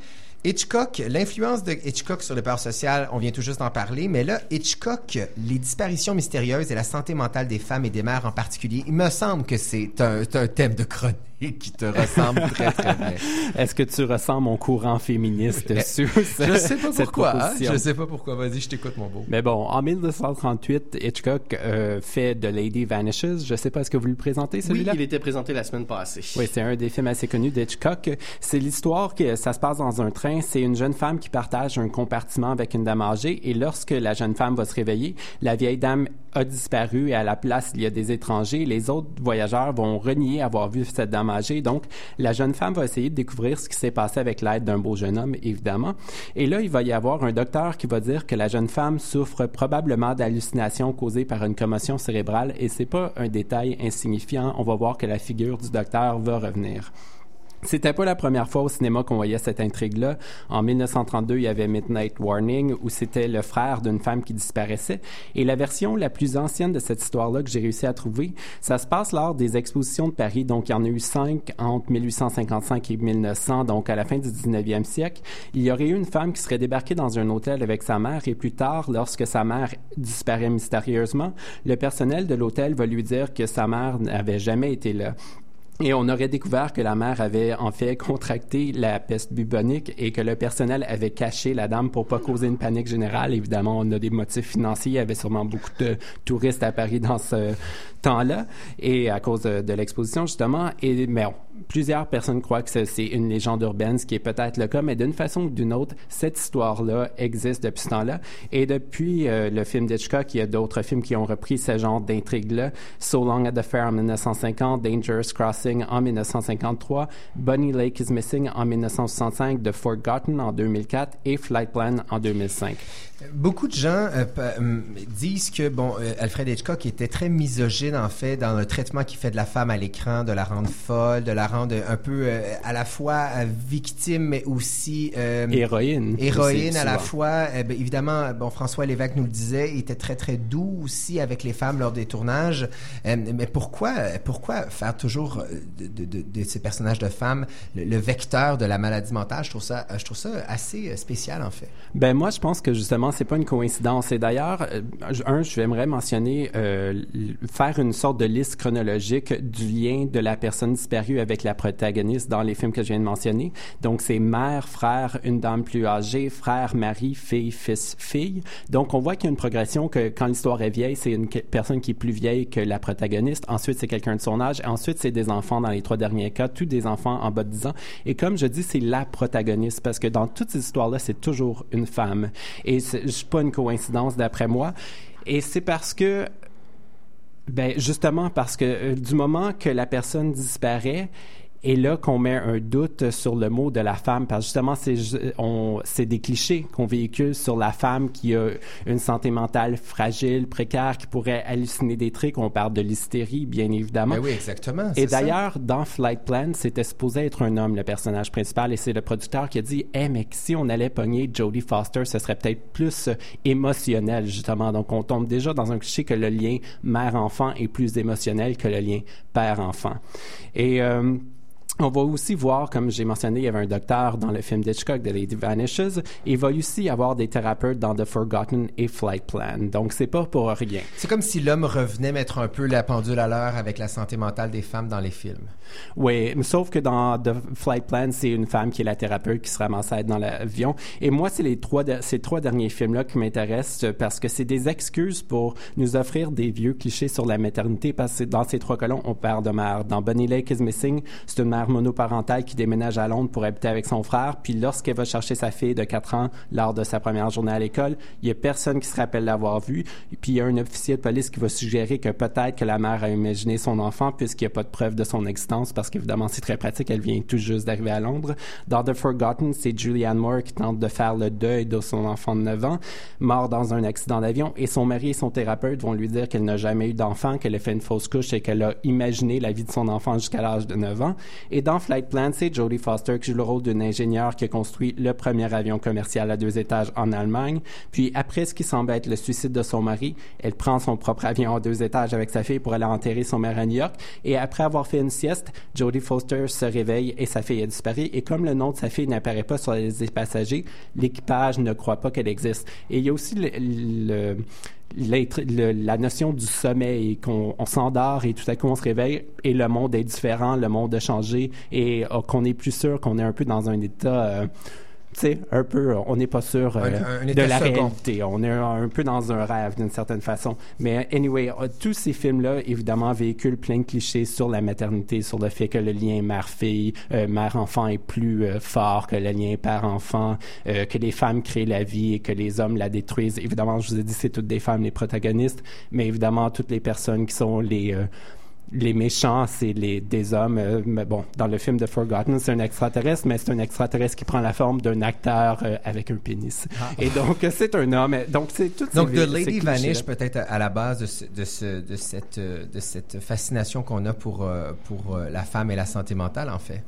[0.45, 4.25] Hitchcock, l'influence de Hitchcock sur le peur social, on vient tout juste d'en parler, mais
[4.25, 8.31] là, Hitchcock, les disparitions mystérieuses et la santé mentale des femmes et des mères en
[8.31, 11.17] particulier, il me semble que c'est un, c'est un thème de chronique
[11.53, 13.13] qui te ressemble très, très bien.
[13.57, 17.45] Est-ce que tu ressens mon courant féministe sur Je sais pas cette pourquoi.
[17.47, 17.51] hein.
[17.61, 18.35] Je sais pas pourquoi.
[18.35, 19.25] Vas-y, je t'écoute, mon beau.
[19.29, 23.45] Mais bon, en 1938, Hitchcock euh, fait The Lady Vanishes.
[23.47, 24.93] Je sais pas, est-ce que vous le présentez, Oui, celui-là?
[24.95, 26.21] il était présenté la semaine passée.
[26.37, 28.11] Oui, c'est un des films assez connus d'Hitchcock.
[28.41, 30.41] C'est l'histoire que ça se passe dans un train.
[30.41, 34.15] C'est une jeune femme qui partage un compartiment avec une dame âgée et lorsque la
[34.15, 37.83] jeune femme va se réveiller, la vieille dame a disparu et à la place, il
[37.83, 38.65] y a des étrangers.
[38.65, 41.63] Les autres voyageurs vont renier avoir vu cette dame âgée.
[41.63, 41.85] Donc,
[42.19, 44.97] la jeune femme va essayer de découvrir ce qui s'est passé avec l'aide d'un beau
[44.97, 45.95] jeune homme, évidemment.
[46.37, 48.99] Et là, il va y avoir un docteur qui va dire que la jeune femme
[48.99, 54.55] souffre probablement d'hallucinations causées par une commotion cérébrale et c'est pas un détail insignifiant.
[54.59, 56.93] On va voir que la figure du docteur va revenir.
[57.65, 60.19] C'était pas la première fois au cinéma qu'on voyait cette intrigue-là.
[60.51, 65.01] En 1932, il y avait Midnight Warning, où c'était le frère d'une femme qui disparaissait.
[65.35, 68.77] Et la version la plus ancienne de cette histoire-là que j'ai réussi à trouver, ça
[68.77, 70.45] se passe lors des expositions de Paris.
[70.45, 74.19] Donc, il y en a eu cinq entre 1855 et 1900, donc à la fin
[74.19, 75.23] du 19e siècle.
[75.55, 78.21] Il y aurait eu une femme qui serait débarquée dans un hôtel avec sa mère
[78.27, 81.33] et plus tard, lorsque sa mère disparaît mystérieusement,
[81.65, 85.15] le personnel de l'hôtel va lui dire que sa mère n'avait jamais été là.
[85.83, 90.13] Et on aurait découvert que la mère avait en fait contracté la peste bubonique et
[90.13, 93.35] que le personnel avait caché la dame pour pas causer une panique générale.
[93.35, 94.93] Évidemment, on a des motifs financiers.
[94.93, 97.55] Il y avait sûrement beaucoup de touristes à Paris dans ce
[98.03, 98.47] temps-là
[98.79, 100.71] et à cause de, l'exposition justement.
[100.81, 101.35] Et mais on-
[101.69, 104.97] plusieurs personnes croient que c'est- une légende urbaine, ce qui est peut-être le cas, mais
[104.97, 108.21] d'une façon ou d'une autre, cette histoire-là existe depuis ce temps-là.
[108.53, 111.79] Et depuis euh, le film d'Hitchcock, il y a d'autres films qui ont repris ce
[111.79, 112.71] genre d'intrigue-là.
[112.99, 118.51] So Long at the Fair en 1950, Dangerous Crossing en 1953, Bunny Lake is Missing
[118.55, 122.77] en 1965, The Forgotten en 2004 et Flight Plan en 2005.
[123.33, 124.81] Beaucoup de gens euh, euh,
[125.17, 129.31] disent que bon, Alfred Hitchcock était très misogyne en fait dans le traitement qu'il fait
[129.31, 132.55] de la femme à l'écran, de la rendre folle, de la rendre un peu euh,
[132.63, 136.17] à la fois euh, victime mais aussi euh, Héroïne.
[136.19, 137.49] Héroïne à la fois.
[137.55, 141.21] Euh, ben, évidemment, bon François Lévesque nous le disait, il était très très doux aussi
[141.21, 142.69] avec les femmes lors des tournages.
[143.05, 143.93] Mais pourquoi
[144.25, 145.45] pourquoi faire toujours
[145.79, 149.45] de, de, de, de ces personnages de femmes le, le vecteur de la maladie mentale?
[149.45, 151.69] Je trouve ça je trouve ça assez spécial en fait.
[151.95, 154.13] Ben moi, je pense que justement, c'est pas une coïncidence.
[154.13, 154.67] Et d'ailleurs,
[155.27, 157.03] un, j'aimerais mentionner euh,
[157.51, 162.31] faire une sorte de liste chronologique du lien de la personne disparue avec la protagoniste
[162.31, 163.53] dans les films que je viens de mentionner.
[163.83, 168.43] Donc, c'est mère, frère, une dame plus âgée, frère, mari, fille, fils, fille.
[168.71, 171.29] Donc, on voit qu'il y a une progression que quand l'histoire est vieille, c'est une
[171.29, 173.45] personne qui est plus vieille que la protagoniste.
[173.49, 174.63] Ensuite, c'est quelqu'un de son âge.
[174.65, 177.51] Ensuite, c'est des enfants dans les trois derniers cas, tous des enfants en bas de
[177.51, 177.75] 10 ans.
[178.07, 181.67] Et comme je dis, c'est la protagoniste parce que dans toutes ces histoires-là, c'est toujours
[181.73, 182.31] une femme.
[182.65, 184.75] Et c'est pas une coïncidence d'après moi.
[185.27, 186.27] Et c'est parce que
[187.49, 191.11] ben justement parce que euh, du moment que la personne disparaît
[191.65, 195.81] et là qu'on met un doute sur le mot de la femme parce que justement
[195.85, 198.51] c'est des clichés qu'on véhicule sur la femme qui a
[198.87, 203.71] une santé mentale fragile, précaire, qui pourrait halluciner des trucs, on parle de l'hystérie bien
[203.73, 204.17] évidemment.
[204.17, 204.93] Ben oui, exactement.
[204.97, 208.93] Et d'ailleurs, dans Flight Plan, c'était supposé être un homme, le personnage principal, et c'est
[208.93, 212.37] le producteur qui a dit Eh, mais si on allait pogner Jodie Foster, ce serait
[212.37, 214.73] peut-être plus euh, émotionnel, justement.
[214.73, 218.69] Donc, on tombe déjà dans un cliché que le lien mère-enfant est plus émotionnel que
[218.69, 219.01] le lien
[219.33, 219.97] père-enfant.
[220.55, 220.83] Et.
[220.83, 221.17] euh,
[221.81, 224.63] on va aussi voir, comme j'ai mentionné, il y avait un docteur dans le film
[224.63, 225.99] d'Hitchcock, The Lady Vanishes.
[226.25, 229.59] Et il va aussi y avoir des thérapeutes dans The Forgotten et Flight Plan.
[229.59, 230.83] Donc, c'est pas pour rien.
[230.97, 234.17] C'est comme si l'homme revenait mettre un peu la pendule à l'heure avec la santé
[234.17, 235.49] mentale des femmes dans les films.
[235.97, 239.51] Oui, sauf que dans The Flight Plan, c'est une femme qui est la thérapeute qui
[239.51, 240.77] se ramasse à être dans l'avion.
[241.01, 244.45] Et moi, c'est les trois, de- ces trois derniers films-là qui m'intéressent parce que c'est
[244.45, 248.59] des excuses pour nous offrir des vieux clichés sur la maternité parce que dans ces
[248.61, 249.85] trois colons, on parle de mère.
[249.85, 253.69] Dans Bunny Lake is Missing, c'est une mère monoparentale qui déménage à Londres pour habiter
[253.69, 254.37] avec son frère.
[254.43, 257.59] Puis lorsqu'elle va chercher sa fille de 4 ans lors de sa première journée à
[257.59, 259.85] l'école, il y a personne qui se rappelle l'avoir vue.
[260.21, 262.79] Puis il y a un officier de police qui va suggérer que peut-être que la
[262.79, 265.91] mère a imaginé son enfant puisqu'il n'y a pas de preuve de son existence parce
[265.91, 268.35] qu'évidemment c'est très pratique, elle vient tout juste d'arriver à Londres.
[268.69, 272.37] Dans The Forgotten, c'est Julianne Moore qui tente de faire le deuil de son enfant
[272.37, 272.79] de 9 ans,
[273.21, 276.45] mort dans un accident d'avion et son mari et son thérapeute vont lui dire qu'elle
[276.45, 279.53] n'a jamais eu d'enfant, qu'elle a fait une fausse couche et qu'elle a imaginé la
[279.53, 281.17] vie de son enfant jusqu'à l'âge de 9 ans.
[281.57, 284.49] Et dans Flight Plan, c'est Jodie Foster qui joue le rôle d'une ingénieure qui a
[284.49, 287.61] construit le premier avion commercial à deux étages en Allemagne.
[287.93, 291.27] Puis après ce qui semble être le suicide de son mari, elle prend son propre
[291.27, 293.95] avion à deux étages avec sa fille pour aller enterrer son mère à New York.
[294.25, 298.11] Et après avoir fait une sieste, Jodie Foster se réveille et sa fille a disparu.
[298.13, 300.65] Et comme le nom de sa fille n'apparaît pas sur les passagers,
[300.97, 302.67] l'équipage ne croit pas qu'elle existe.
[302.91, 304.37] Et il y a aussi le- le-
[304.97, 309.53] la notion du sommeil, qu'on on s'endort et tout à coup on se réveille et
[309.53, 313.19] le monde est différent, le monde a changé et euh, qu'on est plus sûr qu'on
[313.19, 314.47] est un peu dans un état, euh,
[315.21, 316.83] sais, un peu, on n'est pas sûr euh,
[317.23, 317.73] Un- un de la second.
[317.73, 318.23] réalité.
[318.23, 320.57] On est un, un peu dans un rêve d'une certaine façon.
[320.79, 325.39] Mais anyway, euh, tous ces films-là, évidemment, véhiculent plein de clichés sur la maternité, sur
[325.39, 329.55] le fait que le lien mère-fille, euh, mère-enfant est plus euh, fort que le lien
[329.61, 333.39] père-enfant, euh, que les femmes créent la vie et que les hommes la détruisent.
[333.39, 335.63] Évidemment, je vous ai dit, c'est toutes des femmes les protagonistes,
[335.93, 337.97] mais évidemment, toutes les personnes qui sont les...
[338.73, 340.59] euh, les méchants, c'est les, des hommes.
[340.59, 344.17] euh, mais bon, dans le film The Forgotten, c'est un extraterrestre, mais c'est un extraterrestre
[344.17, 346.67] qui prend la forme d'un acteur euh, avec un pénis.
[346.99, 348.17] Et donc, euh, c'est un homme.
[348.29, 351.81] Donc, c'est tout Donc, The Lady Vanish, peut-être à- la base de, ce- de, ce-
[351.81, 355.77] de cette, euh, de cette fascination qu'on a pour, euh, pour euh, la femme et
[355.77, 356.83] la santé mentale, en fait.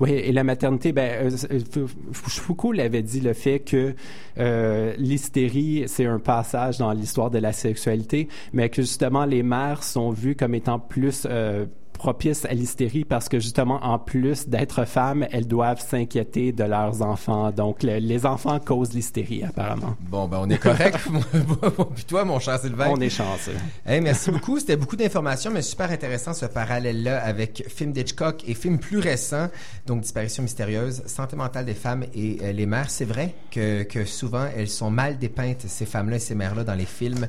[0.00, 3.94] Oui, et la maternité, ben, euh, euh, Fou- Foucault l'avait dit, le fait que
[4.38, 9.82] euh, l'hystérie, c'est un passage dans l'histoire de la sexualité, mais que justement, les mères
[9.82, 14.84] sont vues comme étant plus euh, propices à l'hystérie parce que justement, en plus d'être
[14.84, 17.50] femmes, elles doivent s'inquiéter de leurs enfants.
[17.50, 19.96] Donc, le- les enfants causent l'hystérie, apparemment.
[20.02, 20.96] Bon, ben, on est correct.
[21.96, 22.86] Puis toi, mon cher Sylvain.
[22.90, 23.56] On est chanceux.
[23.84, 24.60] Hey, merci beaucoup.
[24.60, 29.48] C'était beaucoup d'informations, mais super intéressant ce parallèle-là avec film d'Hitchcock et film plus récent,
[29.86, 32.90] donc Disparition mystérieuse, santé mentale des femmes et euh, les mères.
[32.90, 36.74] C'est vrai que, que souvent, elles sont mal dépeintes, ces femmes-là et ces mères-là, dans
[36.76, 37.26] les films.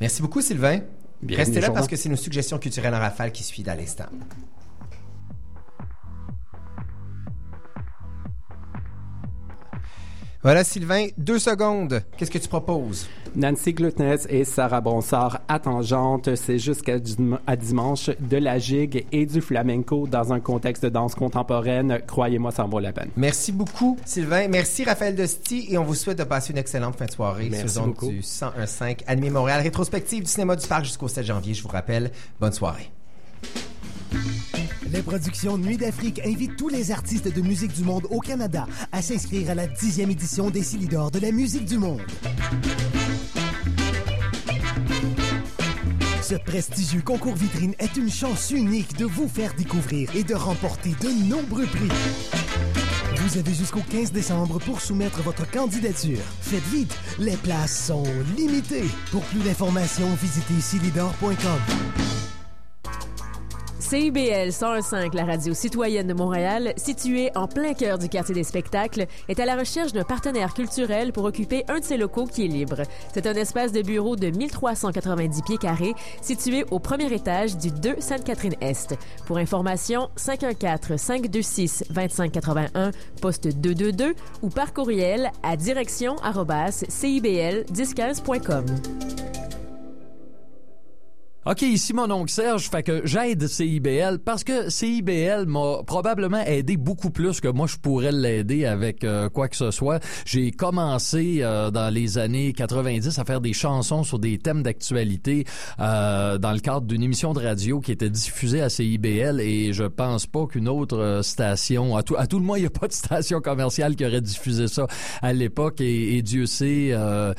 [0.00, 0.78] Merci beaucoup, Sylvain.
[1.28, 4.06] Restez là parce que c'est nos suggestions culturelles en rafale qui suit dans l'instant.
[10.42, 12.02] Voilà, Sylvain, deux secondes.
[12.16, 13.06] Qu'est-ce que tu proposes?
[13.36, 19.24] Nancy Glutness et Sarah Bonsard à Tangente, c'est jusqu'à dim- dimanche de la gigue et
[19.24, 22.00] du flamenco dans un contexte de danse contemporaine.
[22.08, 23.10] Croyez-moi, ça en vaut la peine.
[23.16, 24.48] Merci beaucoup, Sylvain.
[24.48, 25.66] Merci, Raphaël Dosti.
[25.70, 28.08] Et on vous souhaite de passer une excellente fin de soirée Merci sur beaucoup.
[28.08, 29.62] du 101.5 Animé Montréal.
[29.62, 32.10] Rétrospective du cinéma du parc jusqu'au 7 janvier, je vous rappelle.
[32.40, 32.90] Bonne soirée.
[34.90, 39.02] Les productions Nuit d'Afrique invitent tous les artistes de musique du monde au Canada à
[39.02, 42.00] s'inscrire à la dixième édition des Silidor de la musique du monde.
[46.22, 50.90] Ce prestigieux concours vitrine est une chance unique de vous faire découvrir et de remporter
[51.00, 51.88] de nombreux prix.
[53.16, 56.18] Vous avez jusqu'au 15 décembre pour soumettre votre candidature.
[56.40, 58.04] Faites vite, les places sont
[58.36, 58.88] limitées.
[59.10, 62.21] Pour plus d'informations, visitez silidor.com.
[63.92, 69.04] CIBL 101.5, la radio citoyenne de Montréal, située en plein cœur du quartier des spectacles,
[69.28, 72.48] est à la recherche d'un partenaire culturel pour occuper un de ses locaux qui est
[72.48, 72.84] libre.
[73.12, 77.96] C'est un espace de bureau de 1390 pieds carrés, situé au premier étage du 2
[77.98, 78.96] Sainte-Catherine-Est.
[79.26, 88.64] Pour information, 514-526-2581, poste 222 ou par courriel à direction arobase cibl1015.com.
[91.44, 96.76] OK, ici mon oncle Serge, fait que j'aide CIBL parce que CIBL m'a probablement aidé
[96.76, 99.98] beaucoup plus que moi je pourrais l'aider avec euh, quoi que ce soit.
[100.24, 105.44] J'ai commencé euh, dans les années 90 à faire des chansons sur des thèmes d'actualité
[105.80, 109.82] euh, dans le cadre d'une émission de radio qui était diffusée à CIBL et je
[109.82, 112.70] pense pas qu'une autre euh, station, à tout, à tout le moins il n'y a
[112.70, 114.86] pas de station commerciale qui aurait diffusé ça
[115.22, 117.34] à l'époque et, et Dieu sait euh,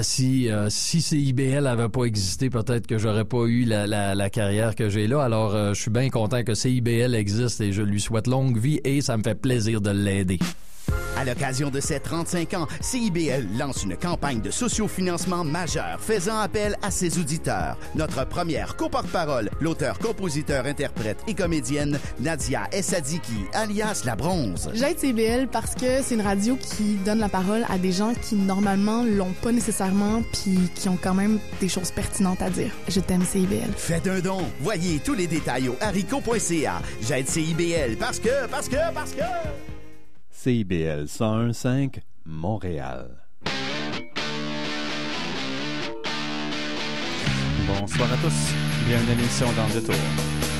[0.00, 4.74] si si CIBL avait pas existé, peut-être que j'aurais pas eu la, la, la carrière
[4.74, 5.22] que j'ai là.
[5.22, 8.80] Alors, euh, je suis bien content que CIBL existe et je lui souhaite longue vie
[8.84, 10.38] et ça me fait plaisir de l'aider.
[11.16, 16.76] À l'occasion de ses 35 ans, CIBL lance une campagne de sociofinancement majeure faisant appel
[16.82, 17.78] à ses auditeurs.
[17.94, 24.70] Notre première coporte-parole, l'auteur, compositeur, interprète et comédienne Nadia Essadiki, alias La Bronze.
[24.74, 28.34] J'aide CBL parce que c'est une radio qui donne la parole à des gens qui
[28.34, 32.72] normalement l'ont pas nécessairement puis qui ont quand même des choses pertinentes à dire.
[32.88, 33.72] Je t'aime CIBL.
[33.76, 34.42] Faites un don.
[34.60, 36.82] Voyez tous les détails au haricot.ca.
[37.02, 39.73] J'aide CIBL parce que, parce que, parce que...
[40.44, 43.06] CIBL 101.5 Montréal.
[47.66, 48.52] Bonsoir à tous.
[48.86, 50.53] Bienvenue à l'émission Dans le tour.